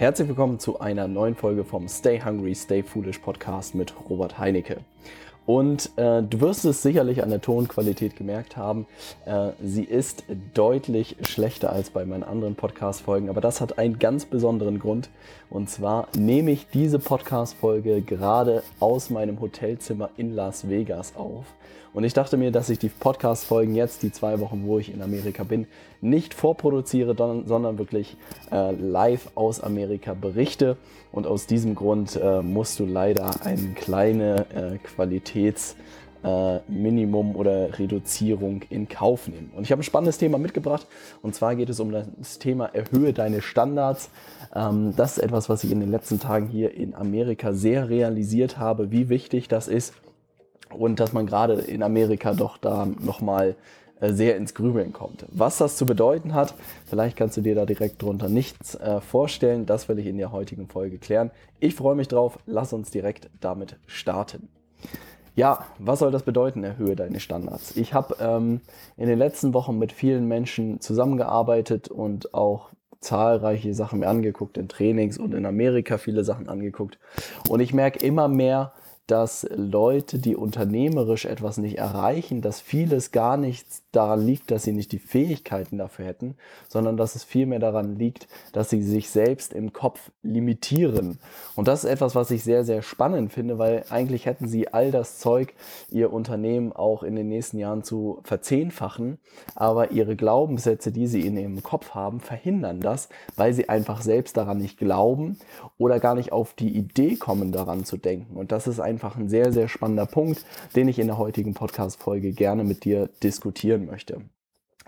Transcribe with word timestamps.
Herzlich 0.00 0.28
willkommen 0.28 0.58
zu 0.58 0.80
einer 0.80 1.08
neuen 1.08 1.34
Folge 1.34 1.62
vom 1.62 1.86
Stay 1.86 2.22
Hungry, 2.24 2.54
Stay 2.54 2.82
Foolish 2.82 3.18
Podcast 3.18 3.74
mit 3.74 3.92
Robert 4.08 4.38
Heinecke. 4.38 4.78
Und 5.44 5.90
äh, 5.96 6.22
du 6.22 6.40
wirst 6.40 6.64
es 6.64 6.80
sicherlich 6.80 7.22
an 7.22 7.28
der 7.28 7.42
Tonqualität 7.42 8.16
gemerkt 8.16 8.56
haben. 8.56 8.86
Äh, 9.26 9.50
sie 9.62 9.84
ist 9.84 10.24
deutlich 10.54 11.16
schlechter 11.28 11.70
als 11.70 11.90
bei 11.90 12.06
meinen 12.06 12.22
anderen 12.22 12.54
Podcast-Folgen, 12.54 13.28
aber 13.28 13.42
das 13.42 13.60
hat 13.60 13.78
einen 13.78 13.98
ganz 13.98 14.24
besonderen 14.24 14.78
Grund. 14.78 15.10
Und 15.50 15.68
zwar 15.68 16.08
nehme 16.16 16.52
ich 16.52 16.66
diese 16.68 16.98
Podcast-Folge 16.98 18.00
gerade 18.00 18.62
aus 18.80 19.10
meinem 19.10 19.38
Hotelzimmer 19.38 20.08
in 20.16 20.34
Las 20.34 20.70
Vegas 20.70 21.14
auf. 21.14 21.44
Und 21.92 22.04
ich 22.04 22.14
dachte 22.14 22.36
mir, 22.36 22.52
dass 22.52 22.70
ich 22.70 22.78
die 22.78 22.88
Podcast-Folgen 22.88 23.74
jetzt, 23.74 24.04
die 24.04 24.12
zwei 24.12 24.38
Wochen, 24.38 24.62
wo 24.64 24.78
ich 24.78 24.94
in 24.94 25.02
Amerika 25.02 25.42
bin, 25.42 25.66
nicht 26.00 26.34
vorproduziere, 26.34 27.16
sondern 27.16 27.78
wirklich 27.78 28.16
äh, 28.52 28.70
live 28.72 29.32
aus 29.34 29.60
Amerika 29.60 30.14
berichte. 30.14 30.76
Und 31.10 31.26
aus 31.26 31.46
diesem 31.46 31.74
Grund 31.74 32.14
äh, 32.14 32.42
musst 32.42 32.78
du 32.78 32.86
leider 32.86 33.44
eine 33.44 33.72
kleine 33.74 34.46
äh, 34.54 34.78
Qualitätsminimum 34.78 37.32
äh, 37.32 37.36
oder 37.36 37.76
Reduzierung 37.76 38.62
in 38.70 38.88
Kauf 38.88 39.26
nehmen. 39.26 39.50
Und 39.56 39.64
ich 39.64 39.72
habe 39.72 39.80
ein 39.80 39.84
spannendes 39.84 40.18
Thema 40.18 40.38
mitgebracht. 40.38 40.86
Und 41.22 41.34
zwar 41.34 41.56
geht 41.56 41.70
es 41.70 41.80
um 41.80 41.90
das 41.90 42.38
Thema 42.38 42.66
Erhöhe 42.66 43.12
deine 43.12 43.42
Standards. 43.42 44.10
Ähm, 44.54 44.94
das 44.96 45.18
ist 45.18 45.24
etwas, 45.24 45.48
was 45.48 45.64
ich 45.64 45.72
in 45.72 45.80
den 45.80 45.90
letzten 45.90 46.20
Tagen 46.20 46.46
hier 46.46 46.72
in 46.72 46.94
Amerika 46.94 47.52
sehr 47.52 47.88
realisiert 47.88 48.58
habe, 48.58 48.92
wie 48.92 49.08
wichtig 49.08 49.48
das 49.48 49.66
ist 49.66 49.92
und 50.72 51.00
dass 51.00 51.12
man 51.12 51.26
gerade 51.26 51.54
in 51.54 51.82
Amerika 51.82 52.34
doch 52.34 52.58
da 52.58 52.86
nochmal 52.86 53.56
äh, 54.00 54.12
sehr 54.12 54.36
ins 54.36 54.54
Grübeln 54.54 54.92
kommt. 54.92 55.26
Was 55.30 55.58
das 55.58 55.76
zu 55.76 55.86
bedeuten 55.86 56.34
hat, 56.34 56.54
vielleicht 56.86 57.16
kannst 57.16 57.36
du 57.36 57.40
dir 57.42 57.54
da 57.54 57.66
direkt 57.66 58.02
drunter 58.02 58.28
nichts 58.28 58.74
äh, 58.74 59.00
vorstellen. 59.00 59.66
Das 59.66 59.88
will 59.88 59.98
ich 59.98 60.06
in 60.06 60.18
der 60.18 60.32
heutigen 60.32 60.68
Folge 60.68 60.98
klären. 60.98 61.30
Ich 61.58 61.74
freue 61.74 61.94
mich 61.94 62.08
drauf. 62.08 62.38
Lass 62.46 62.72
uns 62.72 62.90
direkt 62.90 63.28
damit 63.40 63.76
starten. 63.86 64.48
Ja, 65.36 65.66
was 65.78 66.00
soll 66.00 66.10
das 66.10 66.24
bedeuten, 66.24 66.64
erhöhe 66.64 66.96
deine 66.96 67.20
Standards? 67.20 67.76
Ich 67.76 67.94
habe 67.94 68.16
ähm, 68.20 68.60
in 68.96 69.08
den 69.08 69.18
letzten 69.18 69.54
Wochen 69.54 69.78
mit 69.78 69.92
vielen 69.92 70.26
Menschen 70.26 70.80
zusammengearbeitet 70.80 71.88
und 71.88 72.34
auch 72.34 72.70
zahlreiche 73.00 73.72
Sachen 73.72 74.00
mir 74.00 74.08
angeguckt, 74.08 74.58
in 74.58 74.68
Trainings 74.68 75.18
und 75.18 75.34
in 75.34 75.46
Amerika 75.46 75.98
viele 75.98 76.24
Sachen 76.24 76.48
angeguckt. 76.48 76.98
Und 77.48 77.60
ich 77.60 77.72
merke 77.72 78.04
immer 78.04 78.28
mehr, 78.28 78.72
dass 79.10 79.44
Leute, 79.50 80.20
die 80.20 80.36
unternehmerisch 80.36 81.24
etwas 81.24 81.58
nicht 81.58 81.78
erreichen, 81.78 82.42
dass 82.42 82.60
vieles 82.60 83.10
gar 83.10 83.36
nicht 83.36 83.66
daran 83.90 84.24
liegt, 84.24 84.52
dass 84.52 84.62
sie 84.62 84.72
nicht 84.72 84.92
die 84.92 85.00
Fähigkeiten 85.00 85.78
dafür 85.78 86.04
hätten, 86.04 86.36
sondern 86.68 86.96
dass 86.96 87.16
es 87.16 87.24
vielmehr 87.24 87.58
daran 87.58 87.96
liegt, 87.96 88.28
dass 88.52 88.70
sie 88.70 88.82
sich 88.82 89.10
selbst 89.10 89.52
im 89.52 89.72
Kopf 89.72 90.12
limitieren. 90.22 91.18
Und 91.56 91.66
das 91.66 91.82
ist 91.82 91.90
etwas, 91.90 92.14
was 92.14 92.30
ich 92.30 92.44
sehr, 92.44 92.64
sehr 92.64 92.82
spannend 92.82 93.32
finde, 93.32 93.58
weil 93.58 93.84
eigentlich 93.90 94.26
hätten 94.26 94.46
sie 94.46 94.68
all 94.72 94.92
das 94.92 95.18
Zeug, 95.18 95.54
ihr 95.90 96.12
Unternehmen 96.12 96.72
auch 96.72 97.02
in 97.02 97.16
den 97.16 97.28
nächsten 97.28 97.58
Jahren 97.58 97.82
zu 97.82 98.20
verzehnfachen, 98.22 99.18
aber 99.56 99.90
ihre 99.90 100.14
Glaubenssätze, 100.14 100.92
die 100.92 101.08
sie 101.08 101.26
in 101.26 101.36
ihrem 101.36 101.64
Kopf 101.64 101.90
haben, 101.90 102.20
verhindern 102.20 102.80
das, 102.80 103.08
weil 103.34 103.54
sie 103.54 103.68
einfach 103.68 104.02
selbst 104.02 104.36
daran 104.36 104.58
nicht 104.58 104.78
glauben 104.78 105.36
oder 105.78 105.98
gar 105.98 106.14
nicht 106.14 106.30
auf 106.30 106.54
die 106.54 106.76
Idee 106.76 107.16
kommen, 107.16 107.50
daran 107.50 107.84
zu 107.84 107.96
denken. 107.96 108.36
Und 108.36 108.52
das 108.52 108.68
ist 108.68 108.78
ein 108.78 108.99
einfach 109.00 109.16
ein 109.16 109.30
sehr, 109.30 109.50
sehr 109.52 109.68
spannender 109.68 110.06
Punkt, 110.06 110.44
den 110.76 110.88
ich 110.88 110.98
in 110.98 111.06
der 111.06 111.16
heutigen 111.16 111.54
Podcast-Folge 111.54 112.32
gerne 112.32 112.64
mit 112.64 112.84
dir 112.84 113.08
diskutieren 113.22 113.86
möchte. 113.86 114.20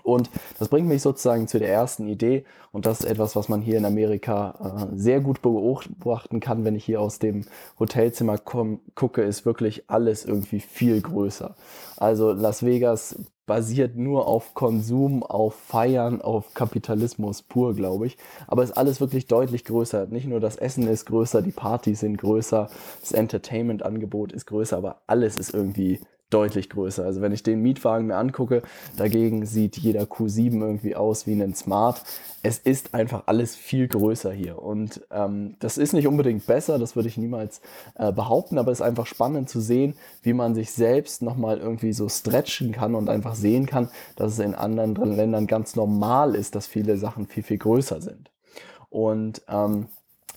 Und 0.03 0.31
das 0.59 0.69
bringt 0.69 0.89
mich 0.89 1.01
sozusagen 1.01 1.49
zu 1.49 1.59
der 1.59 1.71
ersten 1.71 2.09
Idee. 2.09 2.45
Und 2.73 2.87
das 2.87 3.01
ist 3.01 3.07
etwas, 3.07 3.37
was 3.37 3.49
man 3.49 3.63
hier 3.63 3.79
in 3.79 3.85
Amerika 3.85 4.89
äh, 4.93 4.97
sehr 4.97 5.21
gut 5.21 5.41
beobachten 5.43 6.41
kann, 6.41 6.65
wenn 6.65 6.75
ich 6.75 6.85
hier 6.85 7.01
aus 7.01 7.21
dem 7.21 7.45
Hotelzimmer 7.79 8.37
komm, 8.37 8.81
gucke, 8.95 9.23
ist 9.23 9.47
wirklich 9.47 9.85
alles 9.89 10.25
irgendwie 10.25 10.61
viel 10.61 11.01
größer. 11.01 11.55
Also 11.97 12.33
Las 12.33 12.65
Vegas 12.65 13.17
basiert 13.53 13.97
nur 13.97 14.29
auf 14.29 14.55
Konsum, 14.55 15.23
auf 15.23 15.55
Feiern, 15.55 16.23
auf 16.23 16.55
Kapitalismus 16.55 17.43
pur, 17.43 17.75
glaube 17.75 18.07
ich. 18.07 18.17
Aber 18.47 18.65
ist 18.65 18.73
alles 18.73 18.99
wirklich 18.99 19.27
deutlich 19.27 19.67
größer. 19.67 20.07
Nicht 20.07 20.27
nur 20.27 20.41
das 20.41 20.57
Essen 20.57 20.89
ist 20.89 21.05
größer, 21.05 21.43
die 21.43 21.53
Partys 21.53 22.01
sind 22.01 22.17
größer, 22.17 22.71
das 23.03 23.13
Entertainment-Angebot 23.13 24.33
ist 24.33 24.47
größer, 24.47 24.79
aber 24.79 25.03
alles 25.07 25.37
ist 25.37 25.53
irgendwie 25.53 26.01
deutlich 26.33 26.71
größer. 26.71 27.05
Also 27.05 27.21
wenn 27.21 27.33
ich 27.33 27.43
den 27.43 27.61
Mietwagen 27.61 28.07
mir 28.07 28.17
angucke, 28.17 28.63
dagegen 28.97 29.47
sieht 29.47 29.77
jeder 29.77 30.03
Q7 30.03 30.61
irgendwie 30.61 30.97
aus 30.97 31.27
wie 31.27 31.41
ein 31.41 31.55
Smart. 31.55 32.03
Es 32.43 32.59
ist 32.59 32.95
einfach 32.95 33.25
alles 33.27 33.55
viel 33.55 33.89
größer 33.89 34.33
hier. 34.33 34.61
Und 34.63 35.03
ähm, 35.11 35.57
das 35.61 35.79
ist 35.79 35.93
nicht 35.93 36.07
unbedingt 36.07 36.47
besser, 36.47 36.79
das 36.79 36.97
würde 36.97 37.09
ich 37.09 37.17
niemals 37.17 37.61
äh, 37.95 38.13
behaupten, 38.13 38.59
aber 38.59 38.73
es 38.73 38.81
ist 38.81 38.87
einfach 38.87 39.07
spannend 39.07 39.49
zu 39.49 39.61
sehen, 39.61 39.95
wie 40.23 40.33
man 40.33 40.55
sich 40.55 40.73
selbst 40.73 41.23
nochmal 41.23 41.59
irgendwie 41.59 41.93
so 41.93 42.09
stretchen 42.09 42.73
kann 42.73 42.95
und 42.95 43.09
einfach 43.09 43.35
sehen 43.35 43.67
kann, 43.67 43.89
dass 44.17 44.33
es 44.33 44.39
in 44.39 44.55
anderen 44.55 45.15
Ländern 45.15 45.47
ganz 45.47 45.77
normal 45.77 46.35
ist, 46.35 46.55
dass 46.55 46.67
viele 46.67 46.97
Sachen 46.97 47.27
viel, 47.27 47.43
viel 47.43 47.59
größer 47.59 48.01
sind. 48.01 48.31
Und 48.91 49.43
ähm, 49.49 49.89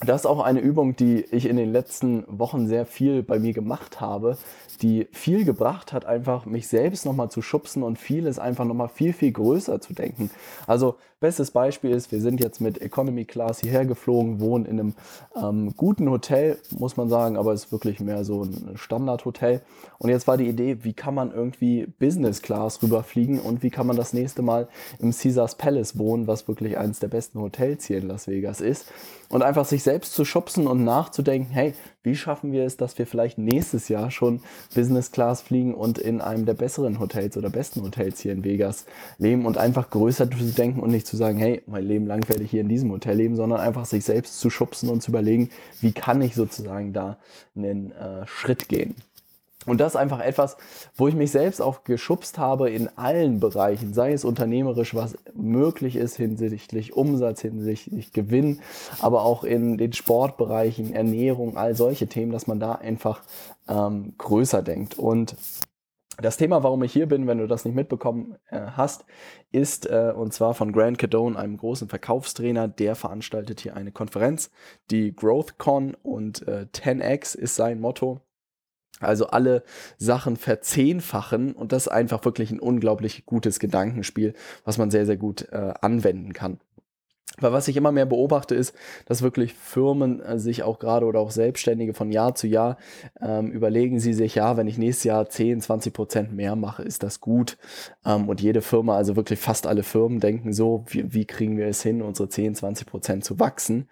das 0.01 0.21
ist 0.21 0.25
auch 0.25 0.41
eine 0.41 0.59
Übung, 0.59 0.95
die 0.95 1.21
ich 1.31 1.45
in 1.47 1.55
den 1.55 1.71
letzten 1.71 2.25
Wochen 2.27 2.67
sehr 2.67 2.85
viel 2.85 3.23
bei 3.23 3.39
mir 3.39 3.53
gemacht 3.53 4.01
habe, 4.01 4.37
die 4.81 5.07
viel 5.13 5.45
gebracht 5.45 5.93
hat, 5.93 6.05
einfach 6.05 6.45
mich 6.45 6.67
selbst 6.67 7.05
nochmal 7.05 7.29
zu 7.29 7.41
schubsen 7.41 7.81
und 7.81 7.97
vieles 7.97 8.37
einfach 8.37 8.65
nochmal 8.65 8.89
viel, 8.89 9.13
viel 9.13 9.31
größer 9.31 9.79
zu 9.79 9.93
denken. 9.93 10.29
Also 10.67 10.97
bestes 11.19 11.51
Beispiel 11.51 11.91
ist, 11.91 12.11
wir 12.11 12.19
sind 12.19 12.39
jetzt 12.39 12.59
mit 12.59 12.81
Economy 12.81 13.25
Class 13.25 13.59
hierher 13.59 13.85
geflogen, 13.85 14.39
wohnen 14.39 14.65
in 14.65 14.79
einem 14.79 14.93
ähm, 15.35 15.73
guten 15.75 16.09
Hotel, 16.09 16.57
muss 16.77 16.97
man 16.97 17.09
sagen, 17.09 17.37
aber 17.37 17.53
es 17.53 17.65
ist 17.65 17.71
wirklich 17.71 17.99
mehr 17.99 18.23
so 18.25 18.43
ein 18.43 18.73
Standardhotel. 18.75 19.61
Und 19.97 20.09
jetzt 20.09 20.27
war 20.27 20.37
die 20.37 20.47
Idee, 20.47 20.83
wie 20.83 20.93
kann 20.93 21.15
man 21.15 21.31
irgendwie 21.31 21.87
Business 21.99 22.41
Class 22.41 22.83
rüberfliegen 22.83 23.39
und 23.39 23.63
wie 23.63 23.69
kann 23.69 23.87
man 23.87 23.95
das 23.95 24.13
nächste 24.13 24.41
Mal 24.41 24.67
im 24.99 25.11
Caesars 25.11 25.55
Palace 25.55 25.97
wohnen, 25.97 26.27
was 26.27 26.47
wirklich 26.47 26.77
eines 26.77 26.99
der 26.99 27.07
besten 27.07 27.39
Hotels 27.39 27.85
hier 27.85 27.97
in 27.97 28.07
Las 28.07 28.27
Vegas 28.27 28.61
ist. 28.61 28.91
Und 29.29 29.41
einfach 29.41 29.65
sich 29.65 29.83
selbst 29.83 30.13
zu 30.13 30.25
schubsen 30.25 30.67
und 30.67 30.83
nachzudenken, 30.83 31.51
hey, 31.51 31.73
wie 32.05 32.15
schaffen 32.15 32.51
wir 32.51 32.63
es, 32.65 32.77
dass 32.77 32.97
wir 32.97 33.07
vielleicht 33.07 33.37
nächstes 33.37 33.89
Jahr 33.89 34.11
schon 34.11 34.41
Business 34.73 35.11
Class 35.11 35.41
fliegen 35.41 35.73
und 35.73 35.97
in 35.97 36.21
einem 36.21 36.45
der 36.45 36.53
besseren 36.53 36.99
Hotels 36.99 37.35
oder 37.35 37.49
besten 37.49 37.81
Hotels 37.81 38.19
hier 38.21 38.31
in 38.31 38.43
Vegas 38.43 38.85
leben 39.17 39.45
und 39.45 39.57
einfach 39.57 39.89
größer 39.89 40.29
zu 40.29 40.37
denken 40.37 40.79
und 40.79 40.91
nicht 40.91 41.07
zu 41.07 41.17
sagen, 41.17 41.37
hey, 41.37 41.61
mein 41.65 41.85
Leben 41.85 42.07
lang 42.07 42.27
werde 42.29 42.43
ich 42.43 42.51
hier 42.51 42.61
in 42.61 42.69
diesem 42.69 42.91
Hotel 42.91 43.17
leben, 43.17 43.35
sondern 43.35 43.59
einfach 43.59 43.85
sich 43.85 44.05
selbst 44.05 44.39
zu 44.39 44.49
schubsen 44.49 44.89
und 44.89 45.01
zu 45.01 45.11
überlegen, 45.11 45.49
wie 45.81 45.91
kann 45.91 46.21
ich 46.21 46.35
sozusagen 46.35 46.93
da 46.93 47.17
einen 47.55 47.91
äh, 47.91 48.25
Schritt 48.27 48.69
gehen. 48.69 48.95
Und 49.65 49.79
das 49.79 49.93
ist 49.93 49.95
einfach 49.95 50.19
etwas, 50.19 50.57
wo 50.95 51.07
ich 51.07 51.15
mich 51.15 51.31
selbst 51.31 51.61
auch 51.61 51.83
geschubst 51.83 52.37
habe 52.37 52.69
in 52.69 52.89
allen 52.97 53.39
Bereichen, 53.39 53.93
sei 53.93 54.13
es 54.13 54.25
unternehmerisch, 54.25 54.93
was 54.95 55.17
möglich 55.33 55.95
ist 55.95 56.15
hinsichtlich 56.17 56.93
Umsatz, 56.93 57.41
hinsichtlich 57.41 58.13
Gewinn, 58.13 58.59
aber 59.01 59.23
auch 59.23 59.43
in 59.43 59.77
den 59.77 59.93
Sportbereichen, 59.93 60.93
Ernährung, 60.93 61.57
all 61.57 61.75
solche 61.75 62.07
Themen, 62.07 62.31
dass 62.31 62.47
man 62.47 62.59
da 62.59 62.73
einfach 62.73 63.21
ähm, 63.67 64.13
größer 64.17 64.61
denkt. 64.61 64.97
Und 64.97 65.35
das 66.17 66.37
Thema, 66.37 66.63
warum 66.63 66.81
ich 66.83 66.93
hier 66.93 67.07
bin, 67.07 67.27
wenn 67.27 67.39
du 67.39 67.47
das 67.47 67.65
nicht 67.65 67.75
mitbekommen 67.75 68.37
äh, 68.49 68.59
hast, 68.71 69.05
ist 69.51 69.85
äh, 69.89 70.13
und 70.15 70.33
zwar 70.33 70.53
von 70.53 70.71
Grant 70.71 70.97
Cadone, 70.97 71.37
einem 71.37 71.57
großen 71.57 71.89
Verkaufstrainer, 71.89 72.67
der 72.67 72.95
veranstaltet 72.95 73.59
hier 73.59 73.75
eine 73.75 73.91
Konferenz, 73.91 74.49
die 74.91 75.13
GrowthCon 75.13 75.95
und 76.03 76.47
äh, 76.47 76.67
10x 76.71 77.35
ist 77.37 77.55
sein 77.55 77.81
Motto. 77.81 78.21
Also 79.01 79.27
alle 79.27 79.63
Sachen 79.97 80.37
verzehnfachen 80.37 81.53
und 81.53 81.71
das 81.71 81.83
ist 81.83 81.91
einfach 81.91 82.23
wirklich 82.23 82.51
ein 82.51 82.59
unglaublich 82.59 83.25
gutes 83.25 83.59
Gedankenspiel, 83.59 84.33
was 84.63 84.77
man 84.77 84.89
sehr, 84.89 85.05
sehr 85.05 85.17
gut 85.17 85.49
äh, 85.51 85.73
anwenden 85.81 86.31
kann. 86.31 86.59
Weil 87.37 87.51
was 87.51 87.67
ich 87.67 87.75
immer 87.75 87.91
mehr 87.91 88.05
beobachte, 88.05 88.55
ist, 88.55 88.73
dass 89.05 89.21
wirklich 89.21 89.53
Firmen 89.53 90.21
äh, 90.21 90.39
sich 90.39 90.63
auch 90.63 90.79
gerade 90.79 91.05
oder 91.05 91.19
auch 91.19 91.31
Selbstständige 91.31 91.93
von 91.93 92.11
Jahr 92.11 92.35
zu 92.35 92.47
Jahr 92.47 92.77
ähm, 93.21 93.51
überlegen 93.51 93.99
sie 93.99 94.13
sich, 94.13 94.35
ja, 94.35 94.55
wenn 94.55 94.67
ich 94.67 94.77
nächstes 94.77 95.03
Jahr 95.03 95.29
10, 95.29 95.59
20 95.59 95.93
Prozent 95.93 96.33
mehr 96.33 96.55
mache, 96.55 96.83
ist 96.83 97.03
das 97.03 97.19
gut. 97.19 97.57
Ähm, 98.05 98.29
und 98.29 98.41
jede 98.41 98.61
Firma, 98.61 98.95
also 98.95 99.17
wirklich 99.17 99.39
fast 99.39 99.67
alle 99.67 99.83
Firmen 99.83 100.21
denken 100.21 100.53
so, 100.53 100.85
wie, 100.87 101.13
wie 101.13 101.25
kriegen 101.25 101.57
wir 101.57 101.67
es 101.67 101.81
hin, 101.81 102.01
unsere 102.01 102.29
10, 102.29 102.55
20 102.55 102.87
Prozent 102.87 103.25
zu 103.25 103.37
wachsen. 103.39 103.89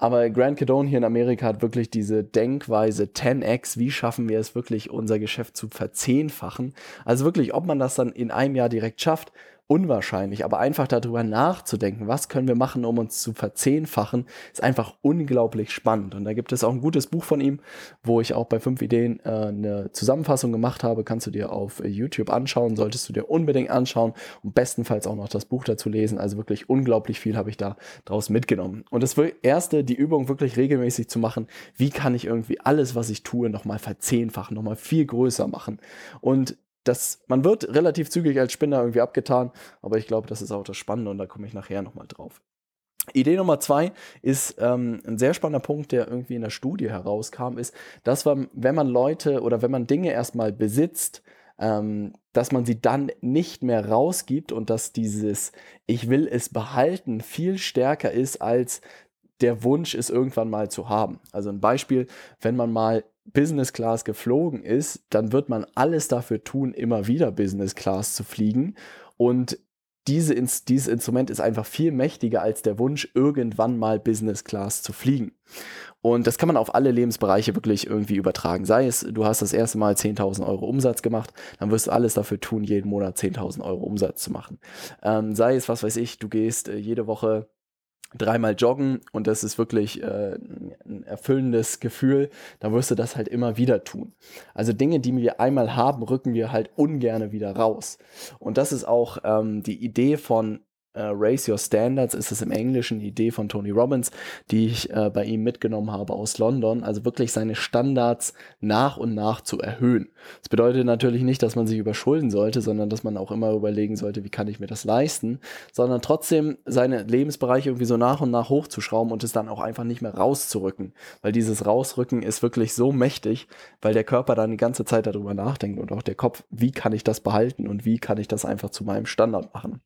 Aber 0.00 0.30
Grant 0.30 0.58
Cadone 0.58 0.88
hier 0.88 0.96
in 0.96 1.04
Amerika 1.04 1.44
hat 1.44 1.60
wirklich 1.60 1.90
diese 1.90 2.24
Denkweise 2.24 3.04
10x, 3.04 3.76
wie 3.76 3.90
schaffen 3.90 4.30
wir 4.30 4.40
es 4.40 4.54
wirklich, 4.54 4.88
unser 4.88 5.18
Geschäft 5.18 5.58
zu 5.58 5.68
verzehnfachen. 5.68 6.72
Also 7.04 7.26
wirklich, 7.26 7.52
ob 7.52 7.66
man 7.66 7.78
das 7.78 7.96
dann 7.96 8.10
in 8.10 8.30
einem 8.30 8.56
Jahr 8.56 8.70
direkt 8.70 9.02
schafft 9.02 9.30
unwahrscheinlich. 9.70 10.44
Aber 10.44 10.58
einfach 10.58 10.88
darüber 10.88 11.22
nachzudenken, 11.22 12.08
was 12.08 12.28
können 12.28 12.48
wir 12.48 12.56
machen, 12.56 12.84
um 12.84 12.98
uns 12.98 13.22
zu 13.22 13.32
verzehnfachen, 13.32 14.26
ist 14.52 14.64
einfach 14.64 14.96
unglaublich 15.00 15.70
spannend. 15.70 16.16
Und 16.16 16.24
da 16.24 16.32
gibt 16.32 16.50
es 16.50 16.64
auch 16.64 16.72
ein 16.72 16.80
gutes 16.80 17.06
Buch 17.06 17.22
von 17.22 17.40
ihm, 17.40 17.60
wo 18.02 18.20
ich 18.20 18.34
auch 18.34 18.46
bei 18.46 18.58
fünf 18.58 18.82
Ideen 18.82 19.20
äh, 19.20 19.28
eine 19.28 19.92
Zusammenfassung 19.92 20.50
gemacht 20.50 20.82
habe. 20.82 21.04
Kannst 21.04 21.28
du 21.28 21.30
dir 21.30 21.52
auf 21.52 21.80
YouTube 21.84 22.30
anschauen, 22.30 22.74
solltest 22.74 23.08
du 23.08 23.12
dir 23.12 23.30
unbedingt 23.30 23.70
anschauen 23.70 24.14
und 24.42 24.56
bestenfalls 24.56 25.06
auch 25.06 25.14
noch 25.14 25.28
das 25.28 25.44
Buch 25.44 25.62
dazu 25.62 25.88
lesen. 25.88 26.18
Also 26.18 26.36
wirklich 26.36 26.68
unglaublich 26.68 27.20
viel 27.20 27.36
habe 27.36 27.50
ich 27.50 27.56
da 27.56 27.76
draus 28.06 28.28
mitgenommen. 28.28 28.84
Und 28.90 29.04
das 29.04 29.16
erste, 29.42 29.84
die 29.84 29.94
Übung 29.94 30.28
wirklich 30.28 30.56
regelmäßig 30.56 31.08
zu 31.08 31.20
machen, 31.20 31.46
wie 31.76 31.90
kann 31.90 32.16
ich 32.16 32.24
irgendwie 32.24 32.58
alles, 32.58 32.96
was 32.96 33.08
ich 33.08 33.22
tue, 33.22 33.48
nochmal 33.48 33.78
verzehnfachen, 33.78 34.56
nochmal 34.56 34.74
viel 34.74 35.06
größer 35.06 35.46
machen. 35.46 35.78
Und 36.20 36.56
das, 36.90 37.22
man 37.28 37.44
wird 37.44 37.72
relativ 37.74 38.10
zügig 38.10 38.38
als 38.38 38.52
Spinner 38.52 38.80
irgendwie 38.80 39.00
abgetan, 39.00 39.52
aber 39.80 39.96
ich 39.96 40.06
glaube, 40.06 40.26
das 40.26 40.42
ist 40.42 40.50
auch 40.50 40.64
das 40.64 40.76
Spannende 40.76 41.10
und 41.10 41.18
da 41.18 41.26
komme 41.26 41.46
ich 41.46 41.54
nachher 41.54 41.82
nochmal 41.82 42.06
drauf. 42.08 42.42
Idee 43.14 43.36
Nummer 43.36 43.60
zwei 43.60 43.92
ist 44.22 44.56
ähm, 44.58 45.00
ein 45.06 45.16
sehr 45.16 45.32
spannender 45.32 45.64
Punkt, 45.64 45.92
der 45.92 46.08
irgendwie 46.08 46.34
in 46.34 46.42
der 46.42 46.50
Studie 46.50 46.90
herauskam, 46.90 47.58
ist, 47.58 47.74
dass 48.04 48.24
man, 48.24 48.48
wenn 48.52 48.74
man 48.74 48.88
Leute 48.88 49.40
oder 49.40 49.62
wenn 49.62 49.70
man 49.70 49.86
Dinge 49.86 50.12
erstmal 50.12 50.52
besitzt, 50.52 51.22
ähm, 51.58 52.12
dass 52.32 52.52
man 52.52 52.64
sie 52.64 52.80
dann 52.80 53.10
nicht 53.20 53.62
mehr 53.62 53.88
rausgibt 53.88 54.52
und 54.52 54.68
dass 54.68 54.92
dieses 54.92 55.52
Ich 55.86 56.10
will 56.10 56.28
es 56.30 56.48
behalten 56.48 57.20
viel 57.20 57.58
stärker 57.58 58.10
ist 58.10 58.42
als 58.42 58.80
der 59.40 59.62
Wunsch, 59.62 59.94
es 59.94 60.10
irgendwann 60.10 60.50
mal 60.50 60.70
zu 60.70 60.88
haben. 60.88 61.20
Also 61.32 61.50
ein 61.50 61.60
Beispiel, 61.60 62.06
wenn 62.40 62.56
man 62.56 62.72
mal 62.72 63.04
Business 63.32 63.72
Class 63.72 64.04
geflogen 64.04 64.62
ist, 64.62 65.04
dann 65.10 65.32
wird 65.32 65.48
man 65.48 65.66
alles 65.74 66.08
dafür 66.08 66.42
tun, 66.44 66.72
immer 66.72 67.06
wieder 67.06 67.30
Business 67.32 67.74
Class 67.74 68.14
zu 68.14 68.24
fliegen. 68.24 68.74
Und 69.16 69.58
diese, 70.08 70.34
dieses 70.34 70.88
Instrument 70.88 71.30
ist 71.30 71.40
einfach 71.40 71.66
viel 71.66 71.92
mächtiger 71.92 72.42
als 72.42 72.62
der 72.62 72.78
Wunsch, 72.78 73.08
irgendwann 73.14 73.78
mal 73.78 74.00
Business 74.00 74.44
Class 74.44 74.82
zu 74.82 74.92
fliegen. 74.92 75.32
Und 76.02 76.26
das 76.26 76.38
kann 76.38 76.46
man 76.46 76.56
auf 76.56 76.74
alle 76.74 76.90
Lebensbereiche 76.90 77.54
wirklich 77.54 77.86
irgendwie 77.86 78.16
übertragen. 78.16 78.64
Sei 78.64 78.86
es, 78.86 79.00
du 79.00 79.24
hast 79.26 79.42
das 79.42 79.52
erste 79.52 79.76
Mal 79.76 79.94
10.000 79.94 80.46
Euro 80.46 80.66
Umsatz 80.66 81.02
gemacht, 81.02 81.32
dann 81.58 81.70
wirst 81.70 81.86
du 81.86 81.90
alles 81.90 82.14
dafür 82.14 82.40
tun, 82.40 82.64
jeden 82.64 82.88
Monat 82.88 83.18
10.000 83.18 83.60
Euro 83.60 83.84
Umsatz 83.84 84.22
zu 84.22 84.32
machen. 84.32 84.58
Ähm, 85.02 85.34
sei 85.34 85.54
es, 85.56 85.68
was 85.68 85.82
weiß 85.82 85.96
ich, 85.96 86.18
du 86.18 86.28
gehst 86.28 86.68
äh, 86.68 86.76
jede 86.76 87.06
Woche 87.06 87.50
dreimal 88.16 88.54
joggen 88.54 89.00
und 89.12 89.26
das 89.26 89.44
ist 89.44 89.58
wirklich 89.58 90.02
äh, 90.02 90.34
ein 90.84 91.04
erfüllendes 91.04 91.80
Gefühl, 91.80 92.30
dann 92.58 92.72
wirst 92.72 92.90
du 92.90 92.94
das 92.94 93.16
halt 93.16 93.28
immer 93.28 93.56
wieder 93.56 93.84
tun. 93.84 94.12
Also 94.54 94.72
Dinge, 94.72 95.00
die 95.00 95.16
wir 95.16 95.40
einmal 95.40 95.76
haben, 95.76 96.02
rücken 96.02 96.34
wir 96.34 96.52
halt 96.52 96.70
ungerne 96.76 97.32
wieder 97.32 97.54
raus. 97.54 97.98
Und 98.38 98.58
das 98.58 98.72
ist 98.72 98.84
auch 98.84 99.18
ähm, 99.24 99.62
die 99.62 99.84
Idee 99.84 100.16
von 100.16 100.60
äh, 100.92 101.02
Raise 101.02 101.50
Your 101.50 101.58
Standards 101.58 102.14
ist 102.14 102.32
es 102.32 102.42
im 102.42 102.50
Englischen, 102.50 103.00
die 103.00 103.08
Idee 103.08 103.30
von 103.30 103.48
Tony 103.48 103.70
Robbins, 103.70 104.10
die 104.50 104.66
ich 104.66 104.90
äh, 104.90 105.10
bei 105.10 105.24
ihm 105.24 105.42
mitgenommen 105.42 105.90
habe 105.90 106.12
aus 106.12 106.38
London. 106.38 106.82
Also 106.82 107.04
wirklich 107.04 107.32
seine 107.32 107.54
Standards 107.54 108.34
nach 108.60 108.96
und 108.96 109.14
nach 109.14 109.40
zu 109.40 109.58
erhöhen. 109.60 110.10
Das 110.40 110.48
bedeutet 110.48 110.84
natürlich 110.84 111.22
nicht, 111.22 111.42
dass 111.42 111.56
man 111.56 111.66
sich 111.66 111.78
überschulden 111.78 112.30
sollte, 112.30 112.60
sondern 112.60 112.90
dass 112.90 113.04
man 113.04 113.16
auch 113.16 113.30
immer 113.30 113.52
überlegen 113.52 113.96
sollte, 113.96 114.24
wie 114.24 114.30
kann 114.30 114.48
ich 114.48 114.60
mir 114.60 114.66
das 114.66 114.84
leisten, 114.84 115.40
sondern 115.72 116.02
trotzdem 116.02 116.58
seine 116.64 117.02
Lebensbereiche 117.04 117.70
irgendwie 117.70 117.84
so 117.86 117.96
nach 117.96 118.20
und 118.20 118.30
nach 118.30 118.48
hochzuschrauben 118.48 119.12
und 119.12 119.24
es 119.24 119.32
dann 119.32 119.48
auch 119.48 119.60
einfach 119.60 119.84
nicht 119.84 120.02
mehr 120.02 120.14
rauszurücken. 120.14 120.92
Weil 121.22 121.32
dieses 121.32 121.66
Rausrücken 121.66 122.22
ist 122.22 122.42
wirklich 122.42 122.74
so 122.74 122.92
mächtig, 122.92 123.48
weil 123.80 123.94
der 123.94 124.04
Körper 124.04 124.34
dann 124.34 124.50
die 124.50 124.56
ganze 124.56 124.84
Zeit 124.84 125.06
darüber 125.06 125.34
nachdenkt 125.34 125.78
und 125.78 125.92
auch 125.92 126.02
der 126.02 126.14
Kopf, 126.14 126.44
wie 126.50 126.72
kann 126.72 126.92
ich 126.92 127.04
das 127.04 127.20
behalten 127.20 127.68
und 127.68 127.84
wie 127.84 127.98
kann 127.98 128.18
ich 128.18 128.28
das 128.28 128.44
einfach 128.44 128.70
zu 128.70 128.84
meinem 128.84 129.06
Standard 129.06 129.54
machen. 129.54 129.80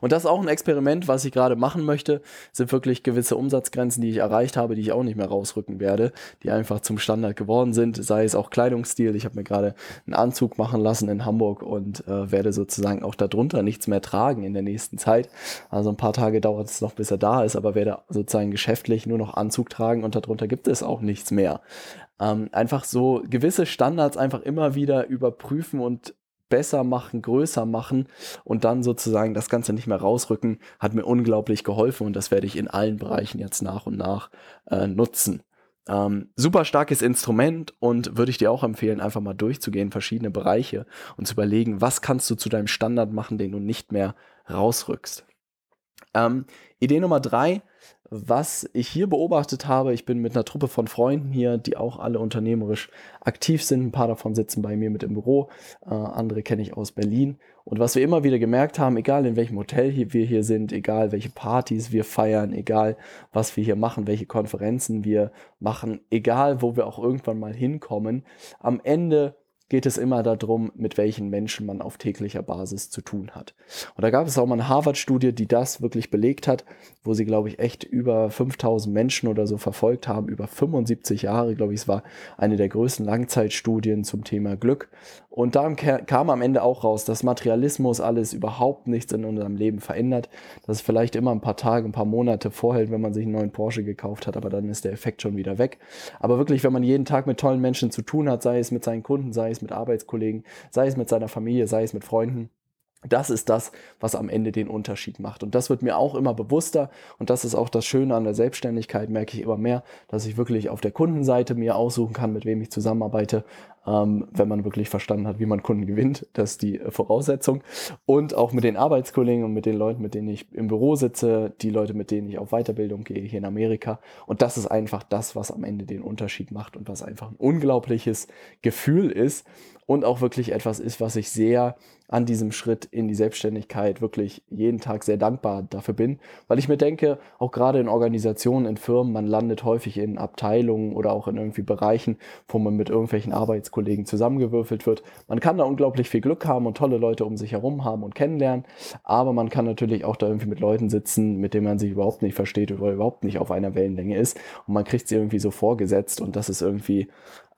Und 0.00 0.12
das 0.12 0.24
ist 0.24 0.30
auch 0.30 0.40
ein 0.40 0.48
Experiment, 0.48 1.08
was 1.08 1.24
ich 1.24 1.32
gerade 1.32 1.56
machen 1.56 1.84
möchte, 1.84 2.22
sind 2.52 2.72
wirklich 2.72 3.02
gewisse 3.02 3.36
Umsatzgrenzen, 3.36 4.02
die 4.02 4.10
ich 4.10 4.18
erreicht 4.18 4.56
habe, 4.56 4.74
die 4.74 4.80
ich 4.80 4.92
auch 4.92 5.02
nicht 5.02 5.16
mehr 5.16 5.28
rausrücken 5.28 5.80
werde, 5.80 6.12
die 6.42 6.50
einfach 6.50 6.80
zum 6.80 6.98
Standard 6.98 7.36
geworden 7.36 7.72
sind, 7.72 8.02
sei 8.02 8.24
es 8.24 8.34
auch 8.34 8.50
Kleidungsstil. 8.50 9.14
Ich 9.16 9.24
habe 9.24 9.36
mir 9.36 9.44
gerade 9.44 9.74
einen 10.06 10.14
Anzug 10.14 10.58
machen 10.58 10.80
lassen 10.80 11.08
in 11.08 11.24
Hamburg 11.24 11.62
und 11.62 12.06
äh, 12.06 12.30
werde 12.30 12.52
sozusagen 12.52 13.02
auch 13.02 13.14
darunter 13.14 13.62
nichts 13.62 13.86
mehr 13.86 14.02
tragen 14.02 14.44
in 14.44 14.54
der 14.54 14.62
nächsten 14.62 14.98
Zeit. 14.98 15.28
Also 15.70 15.90
ein 15.90 15.96
paar 15.96 16.12
Tage 16.12 16.40
dauert 16.40 16.68
es 16.68 16.80
noch, 16.80 16.92
bis 16.92 17.10
er 17.10 17.18
da 17.18 17.42
ist, 17.44 17.56
aber 17.56 17.74
werde 17.74 17.98
sozusagen 18.08 18.50
geschäftlich 18.50 19.06
nur 19.06 19.18
noch 19.18 19.34
Anzug 19.34 19.70
tragen 19.70 20.04
und 20.04 20.14
darunter 20.14 20.48
gibt 20.48 20.68
es 20.68 20.82
auch 20.82 21.00
nichts 21.00 21.30
mehr. 21.30 21.60
Ähm, 22.20 22.48
einfach 22.52 22.84
so 22.84 23.22
gewisse 23.28 23.66
Standards 23.66 24.16
einfach 24.16 24.40
immer 24.40 24.74
wieder 24.74 25.06
überprüfen 25.06 25.80
und 25.80 26.14
besser 26.48 26.84
machen, 26.84 27.22
größer 27.22 27.66
machen 27.66 28.08
und 28.44 28.64
dann 28.64 28.82
sozusagen 28.82 29.34
das 29.34 29.48
Ganze 29.48 29.72
nicht 29.72 29.86
mehr 29.86 30.00
rausrücken, 30.00 30.58
hat 30.78 30.94
mir 30.94 31.04
unglaublich 31.04 31.64
geholfen 31.64 32.06
und 32.06 32.14
das 32.14 32.30
werde 32.30 32.46
ich 32.46 32.56
in 32.56 32.68
allen 32.68 32.96
Bereichen 32.96 33.38
jetzt 33.38 33.62
nach 33.62 33.86
und 33.86 33.96
nach 33.96 34.30
äh, 34.70 34.86
nutzen. 34.86 35.42
Ähm, 35.88 36.28
super 36.36 36.66
starkes 36.66 37.00
Instrument 37.00 37.74
und 37.80 38.18
würde 38.18 38.30
ich 38.30 38.38
dir 38.38 38.52
auch 38.52 38.62
empfehlen, 38.62 39.00
einfach 39.00 39.22
mal 39.22 39.34
durchzugehen, 39.34 39.90
verschiedene 39.90 40.30
Bereiche 40.30 40.84
und 41.16 41.26
zu 41.26 41.32
überlegen, 41.32 41.80
was 41.80 42.02
kannst 42.02 42.28
du 42.30 42.34
zu 42.34 42.50
deinem 42.50 42.66
Standard 42.66 43.12
machen, 43.12 43.38
den 43.38 43.52
du 43.52 43.58
nicht 43.58 43.90
mehr 43.90 44.14
rausrückst. 44.50 45.24
Ähm, 46.14 46.44
Idee 46.78 47.00
Nummer 47.00 47.20
drei, 47.20 47.62
was 48.10 48.68
ich 48.72 48.88
hier 48.88 49.06
beobachtet 49.06 49.66
habe, 49.66 49.92
ich 49.92 50.04
bin 50.04 50.18
mit 50.18 50.34
einer 50.34 50.44
Truppe 50.44 50.68
von 50.68 50.88
Freunden 50.88 51.30
hier, 51.30 51.58
die 51.58 51.76
auch 51.76 51.98
alle 51.98 52.18
unternehmerisch 52.18 52.90
aktiv 53.20 53.62
sind. 53.62 53.82
Ein 53.82 53.92
paar 53.92 54.08
davon 54.08 54.34
sitzen 54.34 54.62
bei 54.62 54.76
mir 54.76 54.90
mit 54.90 55.02
im 55.02 55.14
Büro, 55.14 55.48
äh, 55.84 55.90
andere 55.90 56.42
kenne 56.42 56.62
ich 56.62 56.74
aus 56.74 56.92
Berlin. 56.92 57.38
Und 57.64 57.78
was 57.78 57.94
wir 57.94 58.02
immer 58.02 58.24
wieder 58.24 58.38
gemerkt 58.38 58.78
haben, 58.78 58.96
egal 58.96 59.26
in 59.26 59.36
welchem 59.36 59.58
Hotel 59.58 59.90
hier, 59.90 60.14
wir 60.14 60.24
hier 60.24 60.42
sind, 60.42 60.72
egal 60.72 61.12
welche 61.12 61.28
Partys 61.28 61.92
wir 61.92 62.04
feiern, 62.04 62.54
egal 62.54 62.96
was 63.32 63.54
wir 63.58 63.64
hier 63.64 63.76
machen, 63.76 64.06
welche 64.06 64.24
Konferenzen 64.24 65.04
wir 65.04 65.30
machen, 65.60 66.00
egal 66.10 66.62
wo 66.62 66.76
wir 66.76 66.86
auch 66.86 66.98
irgendwann 66.98 67.38
mal 67.38 67.52
hinkommen, 67.52 68.24
am 68.58 68.80
Ende 68.82 69.36
geht 69.68 69.86
es 69.86 69.98
immer 69.98 70.22
darum, 70.22 70.72
mit 70.74 70.96
welchen 70.96 71.28
Menschen 71.28 71.66
man 71.66 71.82
auf 71.82 71.98
täglicher 71.98 72.42
Basis 72.42 72.90
zu 72.90 73.02
tun 73.02 73.32
hat. 73.32 73.54
Und 73.96 74.02
da 74.02 74.10
gab 74.10 74.26
es 74.26 74.38
auch 74.38 74.46
mal 74.46 74.54
eine 74.54 74.68
Harvard-Studie, 74.68 75.32
die 75.32 75.46
das 75.46 75.82
wirklich 75.82 76.10
belegt 76.10 76.48
hat, 76.48 76.64
wo 77.04 77.14
sie, 77.14 77.24
glaube 77.24 77.48
ich, 77.48 77.58
echt 77.58 77.84
über 77.84 78.30
5000 78.30 78.92
Menschen 78.92 79.28
oder 79.28 79.46
so 79.46 79.58
verfolgt 79.58 80.08
haben, 80.08 80.28
über 80.28 80.46
75 80.46 81.22
Jahre, 81.22 81.54
glaube 81.54 81.74
ich, 81.74 81.80
es 81.80 81.88
war 81.88 82.02
eine 82.36 82.56
der 82.56 82.68
größten 82.68 83.04
Langzeitstudien 83.04 84.04
zum 84.04 84.24
Thema 84.24 84.56
Glück. 84.56 84.88
Und 85.30 85.54
da 85.54 85.72
kam 85.72 86.30
am 86.30 86.42
Ende 86.42 86.64
auch 86.64 86.82
raus, 86.82 87.04
dass 87.04 87.22
Materialismus 87.22 88.00
alles 88.00 88.32
überhaupt 88.32 88.88
nichts 88.88 89.12
in 89.12 89.24
unserem 89.24 89.54
Leben 89.54 89.78
verändert, 89.78 90.28
dass 90.66 90.78
es 90.78 90.82
vielleicht 90.82 91.14
immer 91.14 91.30
ein 91.30 91.40
paar 91.40 91.56
Tage, 91.56 91.86
ein 91.86 91.92
paar 91.92 92.06
Monate 92.06 92.50
vorhält, 92.50 92.90
wenn 92.90 93.00
man 93.00 93.14
sich 93.14 93.22
einen 93.22 93.34
neuen 93.34 93.52
Porsche 93.52 93.84
gekauft 93.84 94.26
hat, 94.26 94.36
aber 94.36 94.50
dann 94.50 94.68
ist 94.68 94.84
der 94.84 94.92
Effekt 94.92 95.22
schon 95.22 95.36
wieder 95.36 95.56
weg. 95.58 95.78
Aber 96.18 96.38
wirklich, 96.38 96.64
wenn 96.64 96.72
man 96.72 96.82
jeden 96.82 97.04
Tag 97.04 97.28
mit 97.28 97.38
tollen 97.38 97.60
Menschen 97.60 97.92
zu 97.92 98.02
tun 98.02 98.28
hat, 98.28 98.42
sei 98.42 98.58
es 98.58 98.72
mit 98.72 98.82
seinen 98.82 99.04
Kunden, 99.04 99.32
sei 99.32 99.50
es 99.50 99.57
es 99.58 99.62
mit 99.62 99.72
Arbeitskollegen, 99.72 100.44
sei 100.70 100.86
es 100.86 100.96
mit 100.96 101.08
seiner 101.08 101.28
Familie, 101.28 101.66
sei 101.66 101.82
es 101.82 101.92
mit 101.92 102.04
Freunden. 102.04 102.50
Das 103.06 103.30
ist 103.30 103.48
das, 103.48 103.70
was 104.00 104.16
am 104.16 104.28
Ende 104.28 104.50
den 104.50 104.66
Unterschied 104.66 105.20
macht. 105.20 105.44
Und 105.44 105.54
das 105.54 105.70
wird 105.70 105.82
mir 105.82 105.96
auch 105.96 106.16
immer 106.16 106.34
bewusster. 106.34 106.90
Und 107.18 107.30
das 107.30 107.44
ist 107.44 107.54
auch 107.54 107.68
das 107.68 107.86
Schöne 107.86 108.16
an 108.16 108.24
der 108.24 108.34
Selbstständigkeit, 108.34 109.08
merke 109.08 109.36
ich 109.36 109.42
immer 109.42 109.56
mehr, 109.56 109.84
dass 110.08 110.26
ich 110.26 110.36
wirklich 110.36 110.68
auf 110.68 110.80
der 110.80 110.90
Kundenseite 110.90 111.54
mir 111.54 111.76
aussuchen 111.76 112.12
kann, 112.12 112.32
mit 112.32 112.44
wem 112.44 112.60
ich 112.60 112.72
zusammenarbeite, 112.72 113.44
ähm, 113.88 114.28
wenn 114.32 114.48
man 114.48 114.64
wirklich 114.64 114.88
verstanden 114.88 115.26
hat, 115.26 115.38
wie 115.38 115.46
man 115.46 115.62
Kunden 115.62 115.86
gewinnt. 115.86 116.26
Das 116.34 116.52
ist 116.52 116.62
die 116.62 116.80
Voraussetzung. 116.88 117.62
Und 118.06 118.34
auch 118.34 118.52
mit 118.52 118.64
den 118.64 118.76
Arbeitskollegen 118.76 119.44
und 119.44 119.54
mit 119.54 119.66
den 119.66 119.76
Leuten, 119.76 120.02
mit 120.02 120.14
denen 120.14 120.28
ich 120.28 120.52
im 120.52 120.68
Büro 120.68 120.94
sitze, 120.94 121.52
die 121.62 121.70
Leute, 121.70 121.94
mit 121.94 122.10
denen 122.10 122.28
ich 122.28 122.38
auf 122.38 122.50
Weiterbildung 122.50 123.04
gehe 123.04 123.22
hier 123.22 123.38
in 123.38 123.44
Amerika. 123.44 124.00
Und 124.26 124.42
das 124.42 124.58
ist 124.58 124.66
einfach 124.66 125.02
das, 125.02 125.34
was 125.34 125.50
am 125.50 125.64
Ende 125.64 125.86
den 125.86 126.02
Unterschied 126.02 126.50
macht 126.50 126.76
und 126.76 126.88
was 126.88 127.02
einfach 127.02 127.30
ein 127.30 127.36
unglaubliches 127.36 128.28
Gefühl 128.62 129.10
ist 129.10 129.46
und 129.88 130.04
auch 130.04 130.20
wirklich 130.20 130.52
etwas 130.52 130.80
ist, 130.80 131.00
was 131.00 131.16
ich 131.16 131.30
sehr 131.30 131.74
an 132.08 132.26
diesem 132.26 132.52
Schritt 132.52 132.84
in 132.84 133.08
die 133.08 133.14
Selbstständigkeit 133.14 134.02
wirklich 134.02 134.42
jeden 134.50 134.80
Tag 134.80 135.02
sehr 135.02 135.16
dankbar 135.16 135.62
dafür 135.62 135.94
bin, 135.94 136.18
weil 136.46 136.58
ich 136.58 136.68
mir 136.68 136.76
denke, 136.76 137.18
auch 137.38 137.52
gerade 137.52 137.80
in 137.80 137.88
Organisationen, 137.88 138.66
in 138.66 138.76
Firmen, 138.76 139.14
man 139.14 139.26
landet 139.26 139.64
häufig 139.64 139.96
in 139.96 140.18
Abteilungen 140.18 140.94
oder 140.94 141.12
auch 141.12 141.26
in 141.26 141.38
irgendwie 141.38 141.62
Bereichen, 141.62 142.18
wo 142.48 142.58
man 142.58 142.76
mit 142.76 142.90
irgendwelchen 142.90 143.32
Arbeitskollegen 143.32 144.04
zusammengewürfelt 144.04 144.86
wird. 144.86 145.02
Man 145.26 145.40
kann 145.40 145.56
da 145.56 145.64
unglaublich 145.64 146.10
viel 146.10 146.20
Glück 146.20 146.44
haben 146.44 146.66
und 146.66 146.76
tolle 146.76 146.98
Leute 146.98 147.24
um 147.24 147.38
sich 147.38 147.52
herum 147.52 147.84
haben 147.84 148.02
und 148.02 148.14
kennenlernen, 148.14 148.66
aber 149.04 149.32
man 149.32 149.48
kann 149.48 149.64
natürlich 149.64 150.04
auch 150.04 150.16
da 150.16 150.26
irgendwie 150.26 150.48
mit 150.48 150.60
Leuten 150.60 150.90
sitzen, 150.90 151.38
mit 151.38 151.54
denen 151.54 151.64
man 151.64 151.78
sich 151.78 151.92
überhaupt 151.92 152.20
nicht 152.20 152.34
versteht 152.34 152.72
oder 152.72 152.92
überhaupt 152.92 153.24
nicht 153.24 153.38
auf 153.38 153.50
einer 153.50 153.74
Wellenlänge 153.74 154.18
ist 154.18 154.38
und 154.66 154.74
man 154.74 154.84
kriegt 154.84 155.08
sie 155.08 155.16
irgendwie 155.16 155.38
so 155.38 155.50
vorgesetzt 155.50 156.20
und 156.20 156.36
das 156.36 156.50
ist 156.50 156.60
irgendwie 156.60 157.08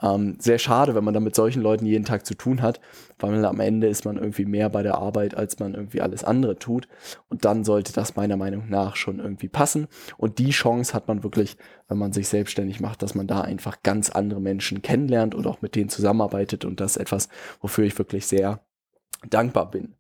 ähm, 0.03 0.37
sehr 0.39 0.59
schade, 0.59 0.95
wenn 0.95 1.05
man 1.05 1.15
dann 1.15 1.25
mit 1.25 1.35
solchen 1.35 1.63
Leuten 1.63 1.87
jeden 1.87 2.05
Tag 2.05 2.25
zu 2.25 2.35
tun 2.35 2.63
hat, 2.63 2.81
weil 3.19 3.45
am 3.45 3.61
Ende 3.61 3.87
ist 3.87 4.05
man 4.05 4.17
irgendwie 4.17 4.45
mehr 4.45 4.71
bei 4.71 4.83
der 4.83 4.97
Arbeit, 4.97 5.35
als 5.35 5.59
man 5.59 5.75
irgendwie 5.75 6.01
alles 6.01 6.25
andere 6.25 6.59
tut. 6.59 6.89
Und 7.29 7.45
dann 7.45 7.65
sollte 7.65 7.93
das 7.93 8.17
meiner 8.17 8.37
Meinung 8.37 8.69
nach 8.69 8.97
schon 8.97 9.19
irgendwie 9.19 9.49
passen. 9.49 9.89
Und 10.17 10.39
die 10.39 10.51
Chance 10.51 10.95
hat 10.95 11.09
man 11.09 11.23
wirklich, 11.23 11.57
wenn 11.89 11.99
man 11.99 12.13
sich 12.13 12.29
selbstständig 12.29 12.81
macht, 12.81 13.03
dass 13.03 13.15
man 13.15 13.27
da 13.27 13.43
einfach 13.43 13.83
ganz 13.83 14.11
andere 14.11 14.41
Menschen 14.41 14.83
kennenlernt 14.83 15.35
und 15.35 15.47
auch 15.47 15.63
mit 15.63 15.75
denen 15.75 15.91
zusammenarbeitet. 15.91 16.65
Und 16.65 16.81
das 16.81 16.93
ist 16.93 17.03
etwas, 17.03 17.29
wofür 17.61 17.85
ich 17.85 17.99
wirklich 17.99 18.27
sehr 18.27 18.61
dankbar 19.29 19.71
bin. 19.71 19.95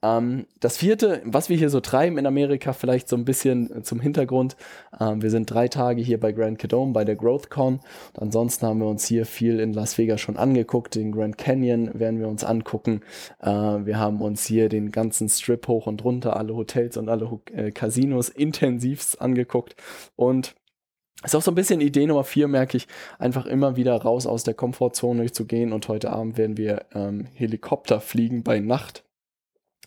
Ähm, 0.00 0.46
das 0.60 0.76
vierte, 0.78 1.22
was 1.24 1.48
wir 1.48 1.56
hier 1.56 1.70
so 1.70 1.80
treiben 1.80 2.18
in 2.18 2.26
Amerika, 2.26 2.72
vielleicht 2.72 3.08
so 3.08 3.16
ein 3.16 3.24
bisschen 3.24 3.82
zum 3.82 4.00
Hintergrund. 4.00 4.56
Ähm, 5.00 5.22
wir 5.22 5.30
sind 5.30 5.50
drei 5.50 5.68
Tage 5.68 6.02
hier 6.02 6.20
bei 6.20 6.32
Grand 6.32 6.58
Cadome, 6.58 6.92
bei 6.92 7.04
der 7.04 7.16
GrowthCon. 7.16 7.80
Und 8.14 8.22
ansonsten 8.22 8.66
haben 8.66 8.80
wir 8.80 8.86
uns 8.86 9.06
hier 9.06 9.26
viel 9.26 9.58
in 9.58 9.72
Las 9.72 9.98
Vegas 9.98 10.20
schon 10.20 10.36
angeguckt. 10.36 10.94
Den 10.94 11.10
Grand 11.10 11.36
Canyon 11.36 11.98
werden 11.98 12.20
wir 12.20 12.28
uns 12.28 12.44
angucken. 12.44 13.00
Äh, 13.40 13.48
wir 13.50 13.98
haben 13.98 14.20
uns 14.20 14.46
hier 14.46 14.68
den 14.68 14.92
ganzen 14.92 15.28
Strip 15.28 15.66
hoch 15.66 15.86
und 15.86 16.04
runter, 16.04 16.36
alle 16.36 16.54
Hotels 16.54 16.96
und 16.96 17.08
alle 17.08 17.40
äh, 17.52 17.72
Casinos 17.72 18.28
intensivst 18.28 19.20
angeguckt. 19.20 19.74
Und 20.14 20.54
ist 21.24 21.34
auch 21.34 21.42
so 21.42 21.50
ein 21.50 21.56
bisschen 21.56 21.80
Idee 21.80 22.06
Nummer 22.06 22.22
vier, 22.22 22.46
merke 22.46 22.76
ich, 22.76 22.86
einfach 23.18 23.46
immer 23.46 23.74
wieder 23.74 23.96
raus 23.96 24.28
aus 24.28 24.44
der 24.44 24.54
Komfortzone 24.54 25.32
zu 25.32 25.46
gehen. 25.46 25.72
Und 25.72 25.88
heute 25.88 26.10
Abend 26.10 26.38
werden 26.38 26.56
wir 26.56 26.86
ähm, 26.94 27.26
Helikopter 27.34 28.00
fliegen 28.00 28.44
bei 28.44 28.60
Nacht 28.60 29.02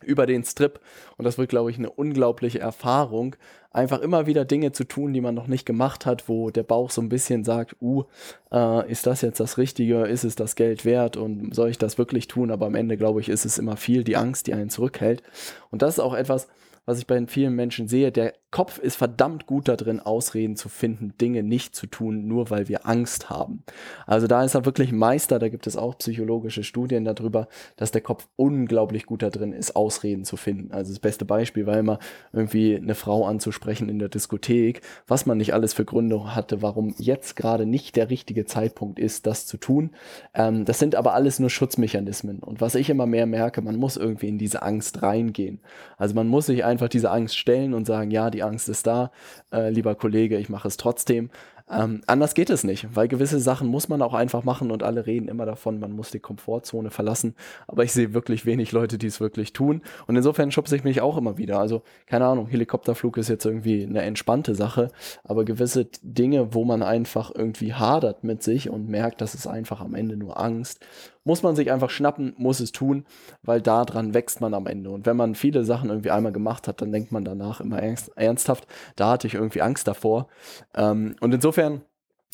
über 0.03 0.25
den 0.25 0.43
Strip. 0.43 0.79
Und 1.17 1.25
das 1.25 1.38
wird, 1.38 1.50
glaube 1.50 1.72
ich, 1.72 1.77
eine 1.77 1.89
unglaubliche 1.89 2.60
Erfahrung, 2.60 3.36
einfach 3.72 4.00
immer 4.00 4.27
wieder 4.27 4.46
Dinge 4.46 4.72
zu 4.72 4.84
tun, 4.84 5.13
die 5.13 5.22
man 5.22 5.36
noch 5.36 5.48
nicht 5.48 5.65
gemacht 5.65 6.05
hat, 6.05 6.27
wo 6.27 6.50
der 6.50 6.63
Bauch 6.63 6.91
so 6.91 7.01
ein 7.01 7.10
bisschen 7.10 7.43
sagt, 7.43 7.75
uh, 7.81 8.03
äh, 8.51 8.91
ist 8.91 9.08
das 9.08 9.22
jetzt 9.22 9.39
das 9.39 9.58
Richtige, 9.58 10.03
ist 10.03 10.24
es 10.24 10.36
das 10.36 10.55
Geld 10.55 10.84
wert 10.86 11.17
und 11.17 11.55
soll 11.55 11.70
ich 11.70 11.77
das 11.77 11.98
wirklich 11.98 12.27
tun? 12.27 12.51
Aber 12.51 12.65
am 12.65 12.75
Ende, 12.75 12.98
glaube 12.98 13.22
ich, 13.22 13.29
ist 13.29 13.46
es 13.46 13.58
immer 13.58 13.77
viel 13.77 14.03
die 14.03 14.17
Angst, 14.17 14.48
die 14.48 14.53
einen 14.53 14.70
zurückhält. 14.70 15.24
Und 15.70 15.81
das 15.81 15.96
ist 15.96 16.00
auch 16.00 16.13
etwas, 16.13 16.48
was 16.86 17.00
ich 17.00 17.08
bei 17.08 17.26
vielen 17.28 17.56
Menschen 17.56 17.88
sehe, 17.88 18.12
der 18.12 18.34
Kopf 18.52 18.80
ist 18.80 18.98
verdammt 18.98 19.46
gut 19.46 19.70
darin, 19.70 20.02
Ausreden 20.02 20.58
zu 20.58 20.68
finden, 20.68 21.14
Dinge 21.22 21.42
nicht 21.42 21.74
zu 21.74 21.88
tun, 21.88 22.28
nur 22.28 22.50
weil 22.50 22.68
wir 22.68 22.86
Angst 22.86 23.30
haben. 23.30 23.64
Also 24.06 24.28
da 24.28 24.44
ist 24.44 24.56
er 24.56 24.66
wirklich 24.66 24.92
Meister, 24.92 25.40
da 25.40 25.48
gibt 25.48 25.68
es 25.68 25.78
auch 25.78 25.98
psychologische 26.00 26.66
Studien 26.66 27.06
darüber, 27.06 27.48
dass 27.78 27.92
der 27.92 28.02
Kopf 28.02 28.28
unglaublich 28.36 29.06
gut 29.06 29.24
darin 29.24 29.54
ist, 29.54 29.78
Ausreden 29.78 30.26
zu 30.26 30.36
finden. 30.36 30.74
Also 30.74 30.92
das 30.92 31.00
beste 31.00 31.24
Beispiel 31.24 31.66
war 31.66 31.78
immer 31.78 32.00
irgendwie 32.34 32.76
eine 32.76 32.96
Frau 32.96 33.26
anzusprechen 33.26 33.88
in 33.88 34.00
der 34.00 34.10
Diskothek, 34.10 34.82
was 35.08 35.26
man 35.26 35.38
nicht 35.38 35.54
alles 35.54 35.74
für 35.74 35.86
Gründe 35.86 36.36
hatte, 36.36 36.62
warum 36.62 36.94
jetzt 36.98 37.38
gerade 37.38 37.66
nicht 37.66 37.96
der 37.96 38.10
richtige 38.10 38.46
Zeitpunkt 38.46 39.00
ist, 39.00 39.28
das 39.28 39.46
zu 39.46 39.56
tun. 39.56 39.92
Ähm, 40.34 40.66
das 40.66 40.80
sind 40.80 40.96
aber 40.96 41.14
alles 41.14 41.40
nur 41.40 41.50
Schutzmechanismen. 41.50 42.40
Und 42.40 42.60
was 42.60 42.76
ich 42.76 42.90
immer 42.90 43.06
mehr 43.06 43.28
merke, 43.28 43.62
man 43.62 43.78
muss 43.78 43.96
irgendwie 43.96 44.28
in 44.28 44.38
diese 44.38 44.62
Angst 44.62 45.02
reingehen. 45.04 45.62
Also 45.96 46.16
man 46.16 46.28
muss 46.28 46.48
sich 46.48 46.66
einfach 46.66 46.71
diese 46.80 47.12
Angst 47.12 47.38
stellen 47.38 47.74
und 47.74 47.86
sagen, 47.86 48.12
ja, 48.12 48.30
die 48.30 48.44
Angst 48.44 48.70
ist 48.70 48.88
da, 48.88 49.12
äh, 49.51 49.70
lieber 49.70 49.96
Kollege, 49.96 50.38
ich 50.38 50.50
mache 50.50 50.68
es 50.68 50.78
trotzdem. 50.78 51.30
Ähm, 51.72 52.01
anders 52.06 52.34
geht 52.34 52.50
es 52.50 52.66
nicht, 52.66 52.96
weil 52.96 53.08
gewisse 53.08 53.40
Sachen 53.40 53.68
muss 53.68 53.88
man 53.88 54.01
auch 54.01 54.13
einfach 54.13 54.44
machen 54.44 54.72
und 54.72 54.84
alle 54.84 55.06
reden 55.06 55.30
immer 55.30 55.46
davon, 55.46 55.80
man 55.80 55.94
muss 55.94 56.12
die 56.12 56.20
Komfortzone 56.20 56.90
verlassen. 56.92 57.34
Aber 57.68 57.84
ich 57.84 57.94
sehe 57.94 58.13
wirklich 58.13 58.46
wenig 58.46 58.74
Leute, 58.74 58.98
die 58.98 59.08
es 59.08 59.22
wirklich 59.22 59.54
tun. 59.54 59.82
Und 60.06 60.18
insofern 60.18 60.51
schubse 60.51 60.75
ich 60.75 60.84
mich 60.84 61.00
auch 61.00 61.18
immer 61.18 61.38
wieder. 61.38 61.60
Also, 61.60 61.84
keine 62.08 62.25
Ahnung, 62.25 62.48
Helikopterflug 62.48 63.16
ist 63.18 63.30
jetzt 63.30 63.46
irgendwie 63.46 63.86
eine 63.86 64.01
entspannte 64.01 64.54
Sache, 64.54 64.92
aber 65.24 65.46
gewisse 65.46 65.88
Dinge, 66.01 66.54
wo 66.54 66.66
man 66.66 66.84
einfach 66.84 67.32
irgendwie 67.34 67.74
hadert 67.74 68.25
mit 68.25 68.44
sich 68.44 68.70
und 68.70 68.90
merkt, 68.90 69.22
dass 69.22 69.34
es 69.34 69.48
einfach 69.48 69.80
am 69.80 69.96
Ende 69.96 70.18
nur 70.18 70.40
Angst 70.40 70.86
muss 71.24 71.44
man 71.44 71.56
sich 71.56 71.72
einfach 71.72 71.90
schnappen, 71.90 72.34
muss 72.38 72.60
es 72.60 72.72
tun, 72.72 73.06
weil 73.44 73.62
daran 73.62 74.13
wächst 74.13 74.42
man 74.42 74.54
am 74.54 74.68
Ende. 74.68 74.90
Und 74.90 75.06
wenn 75.06 75.18
man 75.18 75.36
viele 75.36 75.63
Sachen 75.63 75.90
irgendwie 75.90 76.12
einmal 76.12 76.32
gemacht 76.32 76.68
hat, 76.68 76.82
dann 76.82 76.92
denkt 76.92 77.12
man 77.12 77.24
danach 77.24 77.62
immer 77.62 77.82
ernst, 77.82 78.12
ernsthaft, 78.18 78.68
da 78.96 79.12
hatte 79.12 79.28
ich 79.28 79.36
irgendwie 79.36 79.62
Angst 79.62 79.88
davor. 79.88 80.28
Ähm, 80.75 81.16
und 81.20 81.34
insofern, 81.34 81.82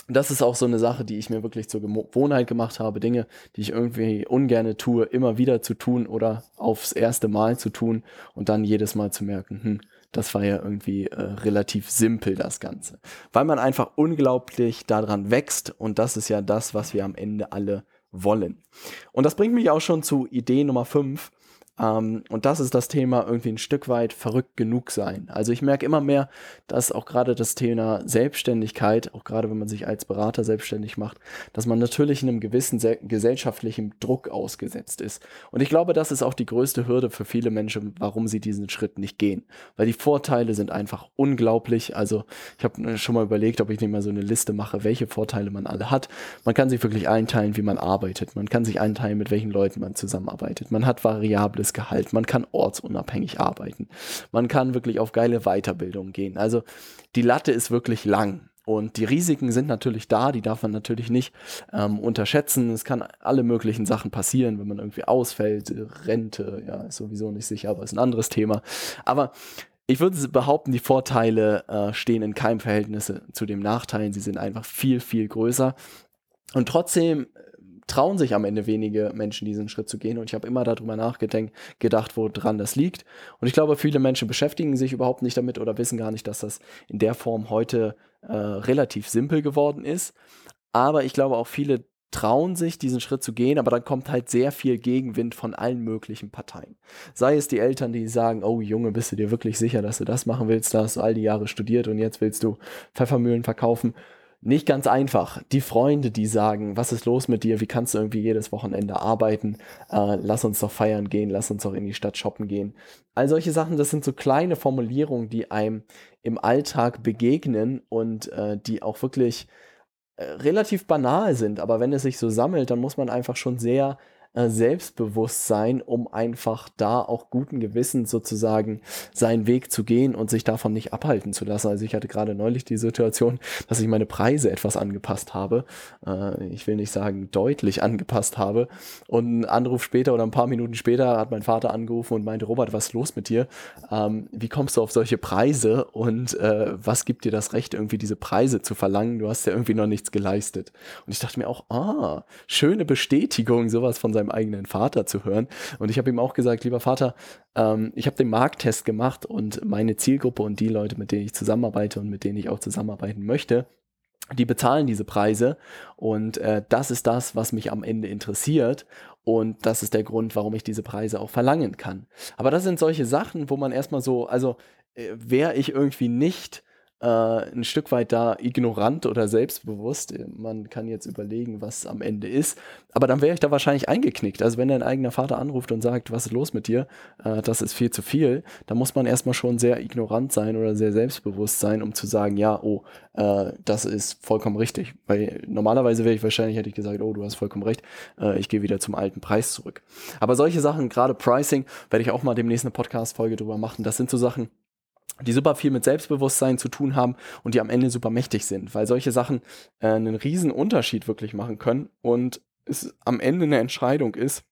das 0.08 0.32
ist 0.32 0.42
auch 0.42 0.56
so 0.56 0.66
eine 0.66 0.80
Sache, 0.80 1.04
die 1.04 1.18
ich 1.18 1.30
mir 1.30 1.44
wirklich 1.44 1.70
zur 1.70 1.82
Gewohnheit 1.82 2.48
gemacht 2.48 2.80
habe, 2.80 3.02
Dinge, 3.02 3.28
die 3.56 3.62
ich 3.62 3.72
irgendwie 3.72 4.26
ungerne 4.26 4.78
tue, 4.78 5.04
immer 5.04 5.38
wieder 5.38 5.62
zu 5.62 5.74
tun 5.74 6.08
oder 6.08 6.44
aufs 6.56 6.94
erste 6.94 7.28
Mal 7.28 7.58
zu 7.58 7.70
tun 7.70 8.04
und 8.34 8.48
dann 8.48 8.64
jedes 8.64 8.96
Mal 8.96 9.12
zu 9.12 9.26
merken, 9.26 9.60
hm, 9.64 9.82
das 10.14 10.34
war 10.34 10.46
ja 10.46 10.56
irgendwie 10.56 11.08
äh, 11.08 11.22
relativ 11.22 11.90
simpel, 11.90 12.36
das 12.36 12.62
Ganze. 12.62 13.00
Weil 13.34 13.44
man 13.44 13.60
einfach 13.60 13.92
unglaublich 13.96 14.86
daran 14.86 15.30
wächst 15.30 15.76
und 15.78 16.00
das 16.00 16.16
ist 16.16 16.30
ja 16.30 16.42
das, 16.42 16.74
was 16.74 16.94
wir 16.94 17.04
am 17.04 17.14
Ende 17.14 17.52
alle 17.52 17.84
wollen. 18.12 18.64
Und 19.12 19.26
das 19.26 19.36
bringt 19.36 19.54
mich 19.54 19.70
auch 19.70 19.82
schon 19.82 20.04
zu 20.04 20.28
Idee 20.30 20.64
Nummer 20.64 20.86
5. 20.86 21.32
Ähm, 21.80 22.24
und 22.30 22.46
das 22.46 22.60
ist 22.60 22.74
das 22.74 22.88
Thema 22.88 23.26
irgendwie 23.26 23.50
ein 23.50 23.58
Stück 23.58 23.88
weit 23.88 24.14
verrückt 24.14 24.58
genug 24.58 24.92
sein. 24.92 25.30
Also 25.32 25.52
ich 25.52 25.62
merke 25.62 25.86
immer 25.86 26.02
mehr, 26.02 26.30
dass 26.68 26.92
auch 26.92 27.06
gerade 27.06 27.36
das 27.36 27.56
Thema 27.56 28.02
Selbstständigkeit, 28.06 29.14
auch 29.14 29.24
gerade 29.24 29.50
wenn 29.50 29.58
man 29.58 29.68
sich 29.68 29.88
als 29.88 30.06
Berater 30.06 30.44
selbstständig 30.44 30.98
macht, 30.98 31.20
dass 31.54 31.66
man 31.66 31.80
natürlich 31.80 32.24
in 32.24 32.30
einem 32.30 32.40
gewissen 32.40 32.80
gesellschaftlichen 33.04 33.94
Druck 34.00 34.30
ausgesetzt 34.30 35.02
ist. 35.02 35.26
Und 35.52 35.62
ich 35.62 35.70
glaube, 35.70 35.94
das 35.94 36.12
ist 36.12 36.24
auch 36.24 36.34
die 36.34 36.46
größte 36.46 36.88
Hürde 36.88 37.10
für 37.10 37.26
viele 37.26 37.52
Menschen, 37.52 37.96
warum 38.00 38.28
sie 38.28 38.40
diesen 38.40 38.70
Schritt 38.70 38.98
nicht 39.00 39.18
gehen. 39.20 39.44
Weil 39.76 39.88
die 39.88 39.94
Vorteile 39.94 40.54
sind 40.54 40.72
einfach 40.72 41.08
unglaublich. 41.16 41.96
Also 41.96 42.26
ich 42.58 42.64
habe 42.64 42.98
schon 42.98 43.16
mal 43.16 43.24
überlegt, 43.24 43.62
ob 43.62 43.70
ich 43.70 43.80
nicht 43.80 43.92
mal 43.92 44.02
so 44.02 44.10
eine 44.10 44.22
Liste 44.22 44.54
mache, 44.54 44.84
welche 44.84 45.08
Vorteile 45.08 45.52
man 45.52 45.68
alle 45.68 45.92
hat. 45.92 46.10
Man 46.44 46.56
kann 46.56 46.70
sich 46.70 46.82
wirklich 46.84 47.10
einteilen, 47.10 47.58
wie 47.58 47.62
man 47.62 47.78
arbeitet. 47.78 48.36
Man 48.36 48.50
kann 48.50 48.66
sich 48.66 48.80
einteilen, 48.80 49.18
mit 49.18 49.32
welchen 49.32 49.52
Leuten 49.52 49.80
man 49.80 49.96
zusammenarbeitet. 49.96 50.72
Man 50.72 50.86
hat 50.86 51.04
variables 51.04 51.67
gutes 51.68 51.74
Gehalt, 51.74 52.14
man 52.14 52.26
kann 52.26 52.48
ortsunabhängig 52.52 53.40
arbeiten, 53.40 53.88
man 54.32 54.48
kann 54.48 54.74
wirklich 54.74 55.00
auf 55.00 55.12
geile 55.12 55.42
Weiterbildung 55.42 56.12
gehen. 56.12 56.38
Also 56.38 56.64
die 57.16 57.22
Latte 57.22 57.52
ist 57.52 57.72
wirklich 57.72 58.06
lang. 58.06 58.50
Und 58.66 58.98
die 58.98 59.06
Risiken 59.06 59.54
sind 59.54 59.68
natürlich 59.68 60.10
da, 60.10 60.34
die 60.34 60.42
darf 60.42 60.62
man 60.62 60.72
natürlich 60.72 61.10
nicht 61.10 61.34
ähm, 61.72 62.00
unterschätzen. 62.00 62.72
Es 62.72 62.84
kann 62.84 63.02
alle 63.22 63.44
möglichen 63.44 63.86
Sachen 63.86 64.12
passieren, 64.12 64.60
wenn 64.60 64.68
man 64.68 64.80
irgendwie 64.80 65.06
ausfällt, 65.06 65.74
Rente, 66.06 66.64
ja, 66.68 66.82
ist 66.82 66.98
sowieso 66.98 67.32
nicht 67.32 67.46
sicher, 67.46 67.70
aber 67.70 67.84
ist 67.84 67.94
ein 67.94 68.00
anderes 68.00 68.28
Thema. 68.28 68.62
Aber 69.06 69.32
ich 69.88 70.02
würde 70.02 70.28
behaupten, 70.28 70.74
die 70.74 70.80
Vorteile 70.80 71.64
äh, 71.70 71.94
stehen 71.94 72.22
in 72.22 72.34
keinem 72.34 72.60
Verhältnis 72.60 73.14
zu 73.32 73.46
den 73.46 73.60
Nachteilen. 73.60 74.12
Sie 74.12 74.20
sind 74.20 74.38
einfach 74.38 74.66
viel, 74.66 75.00
viel 75.00 75.30
größer. 75.30 75.74
Und 76.54 76.68
trotzdem 76.68 77.28
trauen 77.88 78.18
sich 78.18 78.36
am 78.36 78.46
Ende 78.46 78.68
wenige 78.68 79.12
Menschen 79.14 79.46
diesen 79.46 79.70
Schritt 79.70 79.90
zu 79.90 79.98
gehen. 79.98 80.18
Und 80.18 80.30
ich 80.30 80.36
habe 80.36 80.48
immer 80.48 80.64
darüber 80.64 80.96
nachgedacht, 80.96 81.52
gedacht, 81.80 82.18
woran 82.18 82.58
das 82.58 82.76
liegt. 82.76 83.06
Und 83.40 83.48
ich 83.48 83.54
glaube, 83.54 83.76
viele 83.76 84.00
Menschen 84.00 84.28
beschäftigen 84.28 84.78
sich 84.78 84.94
überhaupt 84.94 85.22
nicht 85.22 85.38
damit 85.38 85.58
oder 85.58 85.78
wissen 85.78 85.98
gar 85.98 86.12
nicht, 86.12 86.28
dass 86.28 86.40
das 86.40 86.60
in 86.88 87.00
der 87.00 87.14
Form 87.14 87.50
heute 87.50 87.96
äh, 88.22 88.34
relativ 88.36 89.08
simpel 89.08 89.42
geworden 89.42 89.86
ist. 89.86 90.14
Aber 90.74 91.04
ich 91.04 91.14
glaube 91.14 91.38
auch 91.38 91.48
viele 91.48 91.86
trauen 92.12 92.56
sich, 92.56 92.80
diesen 92.80 93.02
Schritt 93.02 93.22
zu 93.22 93.34
gehen, 93.34 93.60
aber 93.60 93.70
dann 93.70 93.84
kommt 93.84 94.10
halt 94.10 94.30
sehr 94.30 94.52
viel 94.52 94.78
Gegenwind 94.78 95.36
von 95.36 95.54
allen 95.54 95.82
möglichen 95.82 96.32
Parteien. 96.32 96.78
Sei 97.14 97.36
es 97.36 97.48
die 97.48 97.60
Eltern, 97.60 97.92
die 97.92 98.08
sagen, 98.08 98.44
oh 98.44 98.62
Junge, 98.62 98.92
bist 98.92 99.12
du 99.12 99.18
dir 99.18 99.30
wirklich 99.30 99.58
sicher, 99.58 99.82
dass 99.82 99.98
du 99.98 100.06
das 100.06 100.26
machen 100.26 100.48
willst? 100.48 100.74
Da 100.74 100.84
hast 100.84 100.96
du 100.96 101.02
all 101.02 101.14
die 101.14 101.22
Jahre 101.22 101.48
studiert 101.48 101.88
und 101.88 101.98
jetzt 101.98 102.22
willst 102.22 102.44
du 102.44 102.58
Pfeffermühlen 102.94 103.44
verkaufen 103.44 103.94
nicht 104.48 104.66
ganz 104.66 104.88
einfach. 104.88 105.44
Die 105.52 105.60
Freunde, 105.60 106.10
die 106.10 106.26
sagen, 106.26 106.78
was 106.78 106.94
ist 106.94 107.06
los 107.06 107.28
mit 107.28 107.44
dir? 107.44 107.60
Wie 107.60 107.68
kannst 107.68 107.94
du 107.94 107.98
irgendwie 107.98 108.22
jedes 108.22 108.54
Wochenende 108.54 109.02
arbeiten? 109.02 109.58
Äh, 109.92 110.16
lass 110.22 110.46
uns 110.46 110.62
doch 110.62 110.72
feiern 110.72 111.10
gehen, 111.10 111.30
lass 111.30 111.52
uns 111.52 111.64
doch 111.64 111.74
in 111.74 111.86
die 111.86 111.94
Stadt 111.94 112.18
shoppen 112.18 112.48
gehen. 112.48 112.74
All 113.14 113.28
solche 113.28 113.52
Sachen, 113.52 113.76
das 113.76 113.90
sind 113.90 114.06
so 114.06 114.14
kleine 114.14 114.56
Formulierungen, 114.56 115.28
die 115.28 115.52
einem 115.52 115.84
im 116.24 116.38
Alltag 116.38 117.04
begegnen 117.04 117.82
und 117.90 118.32
äh, 118.32 118.58
die 118.58 118.84
auch 118.84 119.02
wirklich 119.02 119.48
äh, 120.16 120.24
relativ 120.24 120.88
banal 120.88 121.36
sind. 121.36 121.60
Aber 121.60 121.82
wenn 121.82 121.92
es 121.92 122.04
sich 122.04 122.18
so 122.18 122.30
sammelt, 122.30 122.72
dann 122.72 122.80
muss 122.80 122.96
man 122.96 123.10
einfach 123.10 123.36
schon 123.36 123.60
sehr 123.60 123.98
Selbstbewusstsein, 124.46 125.82
um 125.82 126.08
einfach 126.08 126.70
da 126.78 127.02
auch 127.02 127.30
guten 127.30 127.60
Gewissens 127.60 128.12
sozusagen 128.12 128.82
seinen 129.14 129.48
Weg 129.48 129.72
zu 129.72 129.84
gehen 129.84 130.16
und 130.16 130.30
sich 130.30 130.44
davon 130.44 130.74
nicht 130.74 130.94
abhalten 130.94 131.34
zu 131.34 131.46
lassen. 131.46 131.68
Also 131.70 131.86
ich 131.86 131.96
hatte 131.96 132.08
gerade 132.08 132.36
neulich 132.36 132.66
die 132.66 132.78
Situation, 132.78 133.40
dass 133.68 133.80
ich 133.80 133.88
meine 133.88 134.06
Preise 134.06 134.52
etwas 134.52 134.78
angepasst 134.78 135.34
habe. 135.34 135.66
Äh, 136.06 136.48
ich 136.48 136.68
will 136.68 136.76
nicht 136.76 136.92
sagen 136.92 137.30
deutlich 137.32 137.84
angepasst 137.84 138.38
habe. 138.38 138.68
Und 139.08 139.40
ein 139.42 139.46
Anruf 139.46 139.84
später 139.84 140.14
oder 140.14 140.24
ein 140.24 140.32
paar 140.32 140.48
Minuten 140.48 140.76
später 140.76 141.18
hat 141.18 141.32
mein 141.32 141.42
Vater 141.42 141.74
angerufen 141.74 142.14
und 142.14 142.26
meinte, 142.26 142.46
Robert, 142.46 142.74
was 142.74 142.88
ist 142.88 142.94
los 142.94 143.16
mit 143.16 143.30
dir? 143.30 143.48
Ähm, 143.92 144.28
wie 144.32 144.50
kommst 144.50 144.78
du 144.78 144.82
auf 144.82 144.92
solche 144.92 145.18
Preise 145.18 145.86
und 145.86 146.40
äh, 146.40 146.74
was 146.78 147.06
gibt 147.06 147.26
dir 147.26 147.32
das 147.32 147.54
Recht, 147.54 147.74
irgendwie 147.74 147.98
diese 147.98 148.16
Preise 148.16 148.62
zu 148.62 148.76
verlangen? 148.76 149.20
Du 149.20 149.30
hast 149.30 149.46
ja 149.46 149.54
irgendwie 149.54 149.74
noch 149.74 149.88
nichts 149.88 150.12
geleistet. 150.12 150.72
Und 151.06 151.14
ich 151.14 151.20
dachte 151.20 151.40
mir 151.40 151.48
auch, 151.48 151.66
ah, 151.70 152.24
schöne 152.48 152.86
Bestätigung, 152.86 153.70
sowas 153.70 153.98
von 153.98 154.14
seinem 154.14 154.27
meinem 154.28 154.32
eigenen 154.32 154.66
Vater 154.66 155.06
zu 155.06 155.26
hören. 155.26 155.48
Und 155.80 155.90
ich 155.90 155.98
habe 155.98 156.10
ihm 156.10 156.20
auch 156.20 156.34
gesagt, 156.34 156.64
lieber 156.64 156.80
Vater, 156.80 157.16
ähm, 157.56 157.92
ich 157.96 158.06
habe 158.06 158.18
den 158.18 158.30
Markttest 158.30 158.86
gemacht 158.86 159.26
und 159.26 159.64
meine 159.66 159.96
Zielgruppe 159.96 160.44
und 160.44 160.60
die 160.60 160.70
Leute, 160.70 160.98
mit 160.98 161.12
denen 161.12 161.26
ich 161.26 161.34
zusammenarbeite 161.34 162.00
und 162.00 162.10
mit 162.10 162.24
denen 162.24 162.38
ich 162.38 162.50
auch 162.50 162.60
zusammenarbeiten 162.60 163.26
möchte, 163.26 163.66
die 164.38 164.46
bezahlen 164.46 164.88
diese 164.88 165.06
Preise 165.06 165.58
und 165.96 166.38
äh, 166.38 166.62
das 166.68 166.92
ist 166.92 167.08
das, 167.08 167.36
was 167.36 167.54
mich 167.54 167.72
am 167.72 167.84
Ende 167.84 168.10
interessiert 168.10 168.86
und 169.24 169.66
das 169.66 169.84
ist 169.84 169.94
der 169.94 170.04
Grund, 170.04 170.36
warum 170.36 170.54
ich 170.54 170.64
diese 170.64 170.84
Preise 170.84 171.22
auch 171.22 171.30
verlangen 171.30 171.78
kann. 171.78 172.08
Aber 172.36 172.52
das 172.52 172.64
sind 172.64 172.78
solche 172.78 173.06
Sachen, 173.06 173.50
wo 173.50 173.56
man 173.56 173.72
erstmal 173.72 174.02
so, 174.02 174.28
also 174.28 174.58
äh, 174.96 175.12
wäre 175.16 175.56
ich 175.56 175.72
irgendwie 175.72 176.10
nicht 176.10 176.64
äh, 177.00 177.08
ein 177.08 177.64
Stück 177.64 177.92
weit 177.92 178.12
da 178.12 178.36
ignorant 178.40 179.06
oder 179.06 179.28
selbstbewusst. 179.28 180.14
Man 180.36 180.70
kann 180.70 180.88
jetzt 180.88 181.06
überlegen, 181.06 181.62
was 181.62 181.86
am 181.86 182.02
Ende 182.02 182.28
ist. 182.28 182.58
Aber 182.92 183.06
dann 183.08 183.22
wäre 183.22 183.34
ich 183.34 183.40
da 183.40 183.52
wahrscheinlich 183.52 183.88
eingeknickt. 183.90 184.42
Also 184.42 184.58
wenn 184.58 184.70
dein 184.70 184.82
eigener 184.82 185.12
Vater 185.12 185.38
anruft 185.38 185.72
und 185.72 185.82
sagt, 185.82 186.12
was 186.12 186.26
ist 186.28 186.32
los 186.32 186.54
mit 186.54 186.68
dir, 186.68 186.88
äh, 187.24 187.42
das 187.42 187.62
ist 187.62 187.74
viel 187.74 187.92
zu 187.92 188.02
viel, 188.02 188.44
dann 188.66 188.78
muss 188.78 188.96
man 188.96 189.06
erstmal 189.06 189.36
schon 189.36 189.60
sehr 189.60 189.80
ignorant 189.80 190.32
sein 190.32 190.58
oder 190.58 190.76
sehr 190.76 190.92
selbstbewusst 190.92 191.60
sein, 191.60 191.84
um 191.84 191.94
zu 191.94 192.08
sagen, 192.08 192.38
ja, 192.38 192.60
oh, 192.62 192.84
äh, 193.14 193.52
das 193.64 193.86
ist 193.86 194.26
vollkommen 194.26 194.58
richtig. 194.58 194.96
Weil 195.06 195.44
normalerweise 195.48 196.04
wäre 196.04 196.16
ich 196.16 196.24
wahrscheinlich, 196.24 196.58
hätte 196.58 196.70
ich 196.70 196.76
gesagt, 196.76 197.02
oh, 197.02 197.14
du 197.14 197.24
hast 197.24 197.36
vollkommen 197.36 197.64
recht, 197.64 197.84
äh, 198.20 198.40
ich 198.40 198.50
gehe 198.50 198.62
wieder 198.62 198.80
zum 198.80 198.96
alten 198.96 199.22
Preis 199.22 199.52
zurück. 199.52 199.84
Aber 200.20 200.36
solche 200.36 200.62
Sachen, 200.62 200.90
gerade 200.90 201.14
Pricing, 201.14 201.66
werde 201.90 202.02
ich 202.02 202.12
auch 202.12 202.24
mal 202.24 202.34
demnächst 202.34 202.66
eine 202.66 202.72
Podcast-Folge 202.72 203.36
drüber 203.36 203.58
machen. 203.58 203.84
Das 203.84 203.98
sind 203.98 204.10
so 204.10 204.18
Sachen, 204.18 204.50
die 205.22 205.34
super 205.34 205.56
viel 205.56 205.72
mit 205.72 205.84
Selbstbewusstsein 205.84 206.58
zu 206.58 206.70
tun 206.70 206.96
haben 206.96 207.16
und 207.44 207.56
die 207.56 207.62
am 207.62 207.70
Ende 207.70 207.90
super 207.90 208.10
mächtig 208.10 208.46
sind, 208.46 208.76
weil 208.76 208.88
solche 208.88 209.12
Sachen 209.12 209.42
äh, 209.80 209.88
einen 209.88 210.16
riesen 210.16 210.52
Unterschied 210.52 211.08
wirklich 211.08 211.34
machen 211.34 211.58
können 211.58 211.90
und 212.02 212.42
es 212.66 212.94
am 213.06 213.20
Ende 213.20 213.46
eine 213.46 213.60
Entscheidung 213.60 214.16
ist 214.16 214.44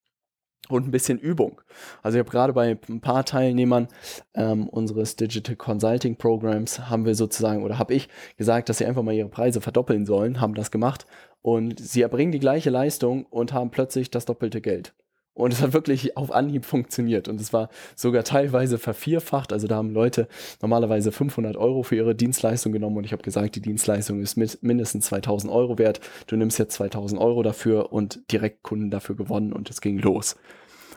und 0.69 0.87
ein 0.87 0.91
bisschen 0.91 1.19
Übung. 1.19 1.61
Also 2.01 2.17
ich 2.17 2.19
habe 2.19 2.31
gerade 2.31 2.53
bei 2.53 2.77
ein 2.89 3.01
paar 3.01 3.25
Teilnehmern 3.25 3.87
ähm, 4.33 4.67
unseres 4.67 5.15
Digital 5.15 5.55
Consulting 5.55 6.15
Programs 6.15 6.89
haben 6.89 7.05
wir 7.05 7.15
sozusagen 7.15 7.63
oder 7.63 7.77
habe 7.77 7.93
ich 7.93 8.09
gesagt, 8.37 8.69
dass 8.69 8.79
sie 8.79 8.85
einfach 8.85 9.03
mal 9.03 9.13
ihre 9.13 9.29
Preise 9.29 9.61
verdoppeln 9.61 10.05
sollen, 10.05 10.41
haben 10.41 10.55
das 10.55 10.71
gemacht 10.71 11.05
und 11.41 11.79
sie 11.79 12.01
erbringen 12.01 12.31
die 12.31 12.39
gleiche 12.39 12.69
Leistung 12.71 13.25
und 13.25 13.53
haben 13.53 13.69
plötzlich 13.69 14.09
das 14.09 14.25
doppelte 14.25 14.61
Geld. 14.61 14.95
Und 15.35 15.51
es 15.51 15.61
hat 15.61 15.73
wirklich 15.73 16.15
auf 16.15 16.31
Anhieb 16.31 16.65
funktioniert. 16.65 17.27
Und 17.27 17.39
es 17.41 17.51
war 17.51 17.69
sogar 17.95 18.23
teilweise 18.23 18.79
vervierfacht. 18.79 19.51
Also 19.51 19.67
da 19.67 19.75
haben 19.75 19.91
Leute 19.91 20.27
normalerweise 20.61 21.11
500 21.11 21.57
Euro 21.57 21.83
für 21.83 21.97
ihre 21.97 22.15
Dienstleistung 22.15 22.71
genommen. 22.71 22.97
Und 22.97 23.03
ich 23.03 23.11
habe 23.11 23.21
gesagt, 23.21 23.55
die 23.55 23.61
Dienstleistung 23.61 24.21
ist 24.21 24.37
mindestens 24.63 25.07
2000 25.07 25.51
Euro 25.51 25.77
wert. 25.77 25.99
Du 26.27 26.37
nimmst 26.37 26.57
jetzt 26.57 26.75
2000 26.75 27.19
Euro 27.21 27.43
dafür 27.43 27.91
und 27.91 28.31
direkt 28.31 28.63
Kunden 28.63 28.89
dafür 28.89 29.15
gewonnen. 29.15 29.51
Und 29.51 29.69
es 29.69 29.81
ging 29.81 29.99
los. 29.99 30.37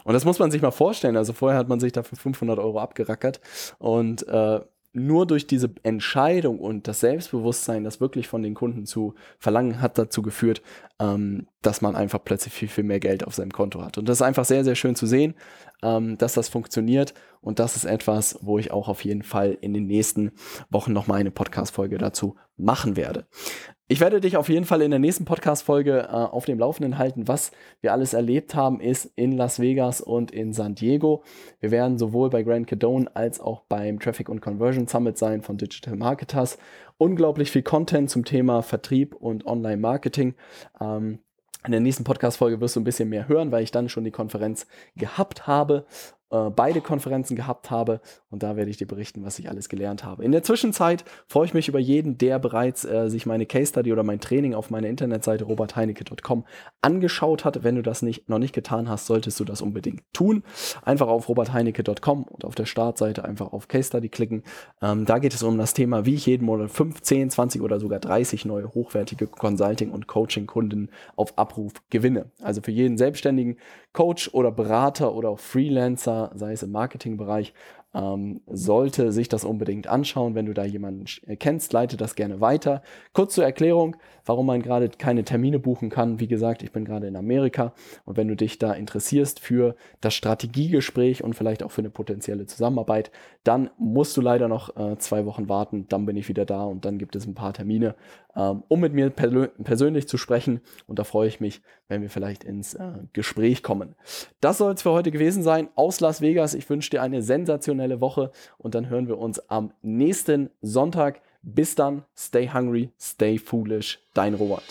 Und 0.04 0.14
das 0.14 0.24
muss 0.24 0.38
man 0.38 0.52
sich 0.52 0.62
mal 0.62 0.70
vorstellen. 0.70 1.16
Also 1.16 1.32
vorher 1.32 1.58
hat 1.58 1.68
man 1.68 1.80
sich 1.80 1.90
dafür 1.90 2.16
500 2.16 2.60
Euro 2.60 2.78
abgerackert. 2.78 3.40
Und 3.78 4.26
äh, 4.28 4.60
nur 4.92 5.26
durch 5.26 5.46
diese 5.46 5.70
Entscheidung 5.82 6.58
und 6.58 6.88
das 6.88 7.00
Selbstbewusstsein, 7.00 7.84
das 7.84 8.00
wirklich 8.00 8.28
von 8.28 8.42
den 8.42 8.54
Kunden 8.54 8.86
zu 8.86 9.14
verlangen, 9.38 9.80
hat 9.80 9.98
dazu 9.98 10.22
geführt, 10.22 10.62
ähm, 10.98 11.46
dass 11.62 11.80
man 11.80 11.96
einfach 11.96 12.22
plötzlich 12.24 12.54
viel, 12.54 12.68
viel 12.68 12.84
mehr 12.84 13.00
Geld 13.00 13.26
auf 13.26 13.34
seinem 13.34 13.52
Konto 13.52 13.82
hat. 13.82 13.98
Und 13.98 14.08
das 14.08 14.18
ist 14.18 14.22
einfach 14.22 14.44
sehr, 14.44 14.64
sehr 14.64 14.76
schön 14.76 14.94
zu 14.94 15.06
sehen, 15.06 15.34
ähm, 15.82 16.16
dass 16.18 16.34
das 16.34 16.48
funktioniert. 16.48 17.14
Und 17.40 17.58
das 17.58 17.76
ist 17.76 17.84
etwas, 17.84 18.38
wo 18.42 18.58
ich 18.58 18.70
auch 18.70 18.88
auf 18.88 19.04
jeden 19.04 19.22
Fall 19.22 19.56
in 19.60 19.74
den 19.74 19.86
nächsten 19.86 20.32
Wochen 20.70 20.92
nochmal 20.92 21.20
eine 21.20 21.30
Podcast-Folge 21.30 21.98
dazu 21.98 22.36
machen 22.56 22.96
werde. 22.96 23.26
Ich 23.90 24.00
werde 24.00 24.20
dich 24.20 24.36
auf 24.36 24.50
jeden 24.50 24.66
Fall 24.66 24.82
in 24.82 24.90
der 24.90 25.00
nächsten 25.00 25.24
Podcast-Folge 25.24 26.08
äh, 26.08 26.12
auf 26.12 26.44
dem 26.44 26.58
Laufenden 26.58 26.98
halten, 26.98 27.26
was 27.26 27.52
wir 27.80 27.92
alles 27.92 28.12
erlebt 28.12 28.54
haben, 28.54 28.80
ist 28.80 29.06
in 29.16 29.32
Las 29.32 29.60
Vegas 29.60 30.02
und 30.02 30.30
in 30.30 30.52
San 30.52 30.74
Diego. 30.74 31.22
Wir 31.60 31.70
werden 31.70 31.96
sowohl 31.96 32.28
bei 32.28 32.42
Grand 32.42 32.66
Cadone 32.66 33.10
als 33.16 33.40
auch 33.40 33.62
beim 33.62 33.98
Traffic 33.98 34.28
und 34.28 34.42
Conversion 34.42 34.86
Summit 34.86 35.16
sein 35.16 35.40
von 35.40 35.56
Digital 35.56 35.96
Marketers. 35.96 36.58
Unglaublich 36.98 37.50
viel 37.50 37.62
Content 37.62 38.10
zum 38.10 38.26
Thema 38.26 38.60
Vertrieb 38.62 39.14
und 39.14 39.46
Online-Marketing. 39.46 40.34
Ähm, 40.80 41.20
in 41.64 41.72
der 41.72 41.80
nächsten 41.80 42.04
Podcast-Folge 42.04 42.60
wirst 42.60 42.76
du 42.76 42.80
ein 42.80 42.84
bisschen 42.84 43.08
mehr 43.08 43.28
hören, 43.28 43.50
weil 43.50 43.64
ich 43.64 43.70
dann 43.70 43.88
schon 43.88 44.04
die 44.04 44.10
Konferenz 44.10 44.66
gehabt 44.96 45.46
habe 45.46 45.86
äh, 46.30 46.50
beide 46.50 46.80
Konferenzen 46.80 47.36
gehabt 47.36 47.70
habe 47.70 48.00
und 48.30 48.42
da 48.42 48.56
werde 48.56 48.70
ich 48.70 48.76
dir 48.76 48.86
berichten, 48.86 49.24
was 49.24 49.38
ich 49.38 49.48
alles 49.48 49.68
gelernt 49.68 50.04
habe. 50.04 50.24
In 50.24 50.32
der 50.32 50.42
Zwischenzeit 50.42 51.04
freue 51.26 51.46
ich 51.46 51.54
mich 51.54 51.68
über 51.68 51.78
jeden, 51.78 52.18
der 52.18 52.38
bereits 52.38 52.84
äh, 52.84 53.08
sich 53.08 53.24
meine 53.24 53.46
Case 53.46 53.70
Study 53.70 53.92
oder 53.92 54.02
mein 54.02 54.20
Training 54.20 54.54
auf 54.54 54.70
meiner 54.70 54.88
Internetseite 54.88 55.44
robertheinecke.com 55.44 56.44
angeschaut 56.82 57.44
hat. 57.44 57.64
Wenn 57.64 57.76
du 57.76 57.82
das 57.82 58.02
nicht, 58.02 58.28
noch 58.28 58.38
nicht 58.38 58.54
getan 58.54 58.88
hast, 58.88 59.06
solltest 59.06 59.40
du 59.40 59.44
das 59.44 59.62
unbedingt 59.62 60.02
tun. 60.12 60.42
Einfach 60.82 61.08
auf 61.08 61.28
robertheinecke.com 61.28 62.24
und 62.24 62.44
auf 62.44 62.54
der 62.54 62.66
Startseite 62.66 63.24
einfach 63.24 63.52
auf 63.52 63.68
Case 63.68 63.88
Study 63.88 64.08
klicken. 64.08 64.42
Ähm, 64.82 65.06
da 65.06 65.18
geht 65.18 65.34
es 65.34 65.42
um 65.42 65.56
das 65.56 65.72
Thema, 65.72 66.04
wie 66.04 66.14
ich 66.14 66.26
jeden 66.26 66.44
Monat 66.44 66.70
15, 66.70 67.30
20 67.30 67.62
oder 67.62 67.80
sogar 67.80 68.00
30 68.00 68.44
neue 68.44 68.68
hochwertige 68.74 69.26
Consulting- 69.26 69.90
und 69.90 70.06
Coaching-Kunden 70.06 70.90
auf 71.16 71.38
Abruf 71.38 71.72
gewinne. 71.90 72.30
Also 72.42 72.60
für 72.60 72.70
jeden 72.70 72.98
selbstständigen 72.98 73.56
Coach 73.92 74.28
oder 74.34 74.52
Berater 74.52 75.14
oder 75.14 75.30
auch 75.30 75.40
Sei 76.34 76.52
es 76.52 76.62
im 76.62 76.72
Marketingbereich, 76.72 77.52
ähm, 77.94 78.40
sollte 78.46 79.12
sich 79.12 79.28
das 79.28 79.44
unbedingt 79.44 79.86
anschauen. 79.86 80.34
Wenn 80.34 80.46
du 80.46 80.54
da 80.54 80.64
jemanden 80.64 81.04
kennst, 81.38 81.72
leite 81.72 81.96
das 81.96 82.14
gerne 82.14 82.40
weiter. 82.40 82.82
Kurz 83.12 83.34
zur 83.34 83.44
Erklärung, 83.44 83.96
warum 84.24 84.46
man 84.46 84.62
gerade 84.62 84.88
keine 84.90 85.24
Termine 85.24 85.58
buchen 85.58 85.90
kann. 85.90 86.20
Wie 86.20 86.28
gesagt, 86.28 86.62
ich 86.62 86.72
bin 86.72 86.84
gerade 86.84 87.06
in 87.06 87.16
Amerika 87.16 87.72
und 88.04 88.16
wenn 88.16 88.28
du 88.28 88.36
dich 88.36 88.58
da 88.58 88.72
interessierst 88.72 89.40
für 89.40 89.74
das 90.00 90.14
Strategiegespräch 90.14 91.24
und 91.24 91.34
vielleicht 91.34 91.62
auch 91.62 91.70
für 91.70 91.80
eine 91.80 91.90
potenzielle 91.90 92.46
Zusammenarbeit, 92.46 93.10
dann 93.44 93.70
musst 93.78 94.16
du 94.16 94.20
leider 94.20 94.48
noch 94.48 94.76
äh, 94.76 94.98
zwei 94.98 95.24
Wochen 95.24 95.48
warten. 95.48 95.86
Dann 95.88 96.04
bin 96.04 96.16
ich 96.16 96.28
wieder 96.28 96.44
da 96.44 96.64
und 96.64 96.84
dann 96.84 96.98
gibt 96.98 97.16
es 97.16 97.26
ein 97.26 97.34
paar 97.34 97.54
Termine, 97.54 97.94
ähm, 98.36 98.62
um 98.68 98.80
mit 98.80 98.92
mir 98.92 99.10
persönlich 99.10 100.06
zu 100.06 100.18
sprechen. 100.18 100.60
Und 100.86 100.98
da 100.98 101.04
freue 101.04 101.28
ich 101.28 101.40
mich, 101.40 101.62
wenn 101.88 102.02
wir 102.02 102.10
vielleicht 102.10 102.44
ins 102.44 102.74
äh, 102.74 102.92
Gespräch 103.12 103.62
kommen. 103.62 103.94
Das 104.40 104.58
soll 104.58 104.74
es 104.74 104.82
für 104.82 104.92
heute 104.92 105.10
gewesen 105.10 105.42
sein 105.42 105.68
aus 105.74 106.00
Las 106.00 106.20
Vegas. 106.20 106.54
Ich 106.54 106.68
wünsche 106.68 106.90
dir 106.90 107.02
eine 107.02 107.22
sensationelle 107.78 108.00
Woche 108.00 108.30
und 108.58 108.74
dann 108.74 108.88
hören 108.88 109.08
wir 109.08 109.18
uns 109.18 109.38
am 109.48 109.72
nächsten 109.82 110.50
Sonntag. 110.60 111.20
Bis 111.42 111.74
dann, 111.74 112.04
stay 112.16 112.50
hungry, 112.52 112.90
stay 113.00 113.38
foolish, 113.38 114.00
dein 114.12 114.34
Robert. 114.34 114.64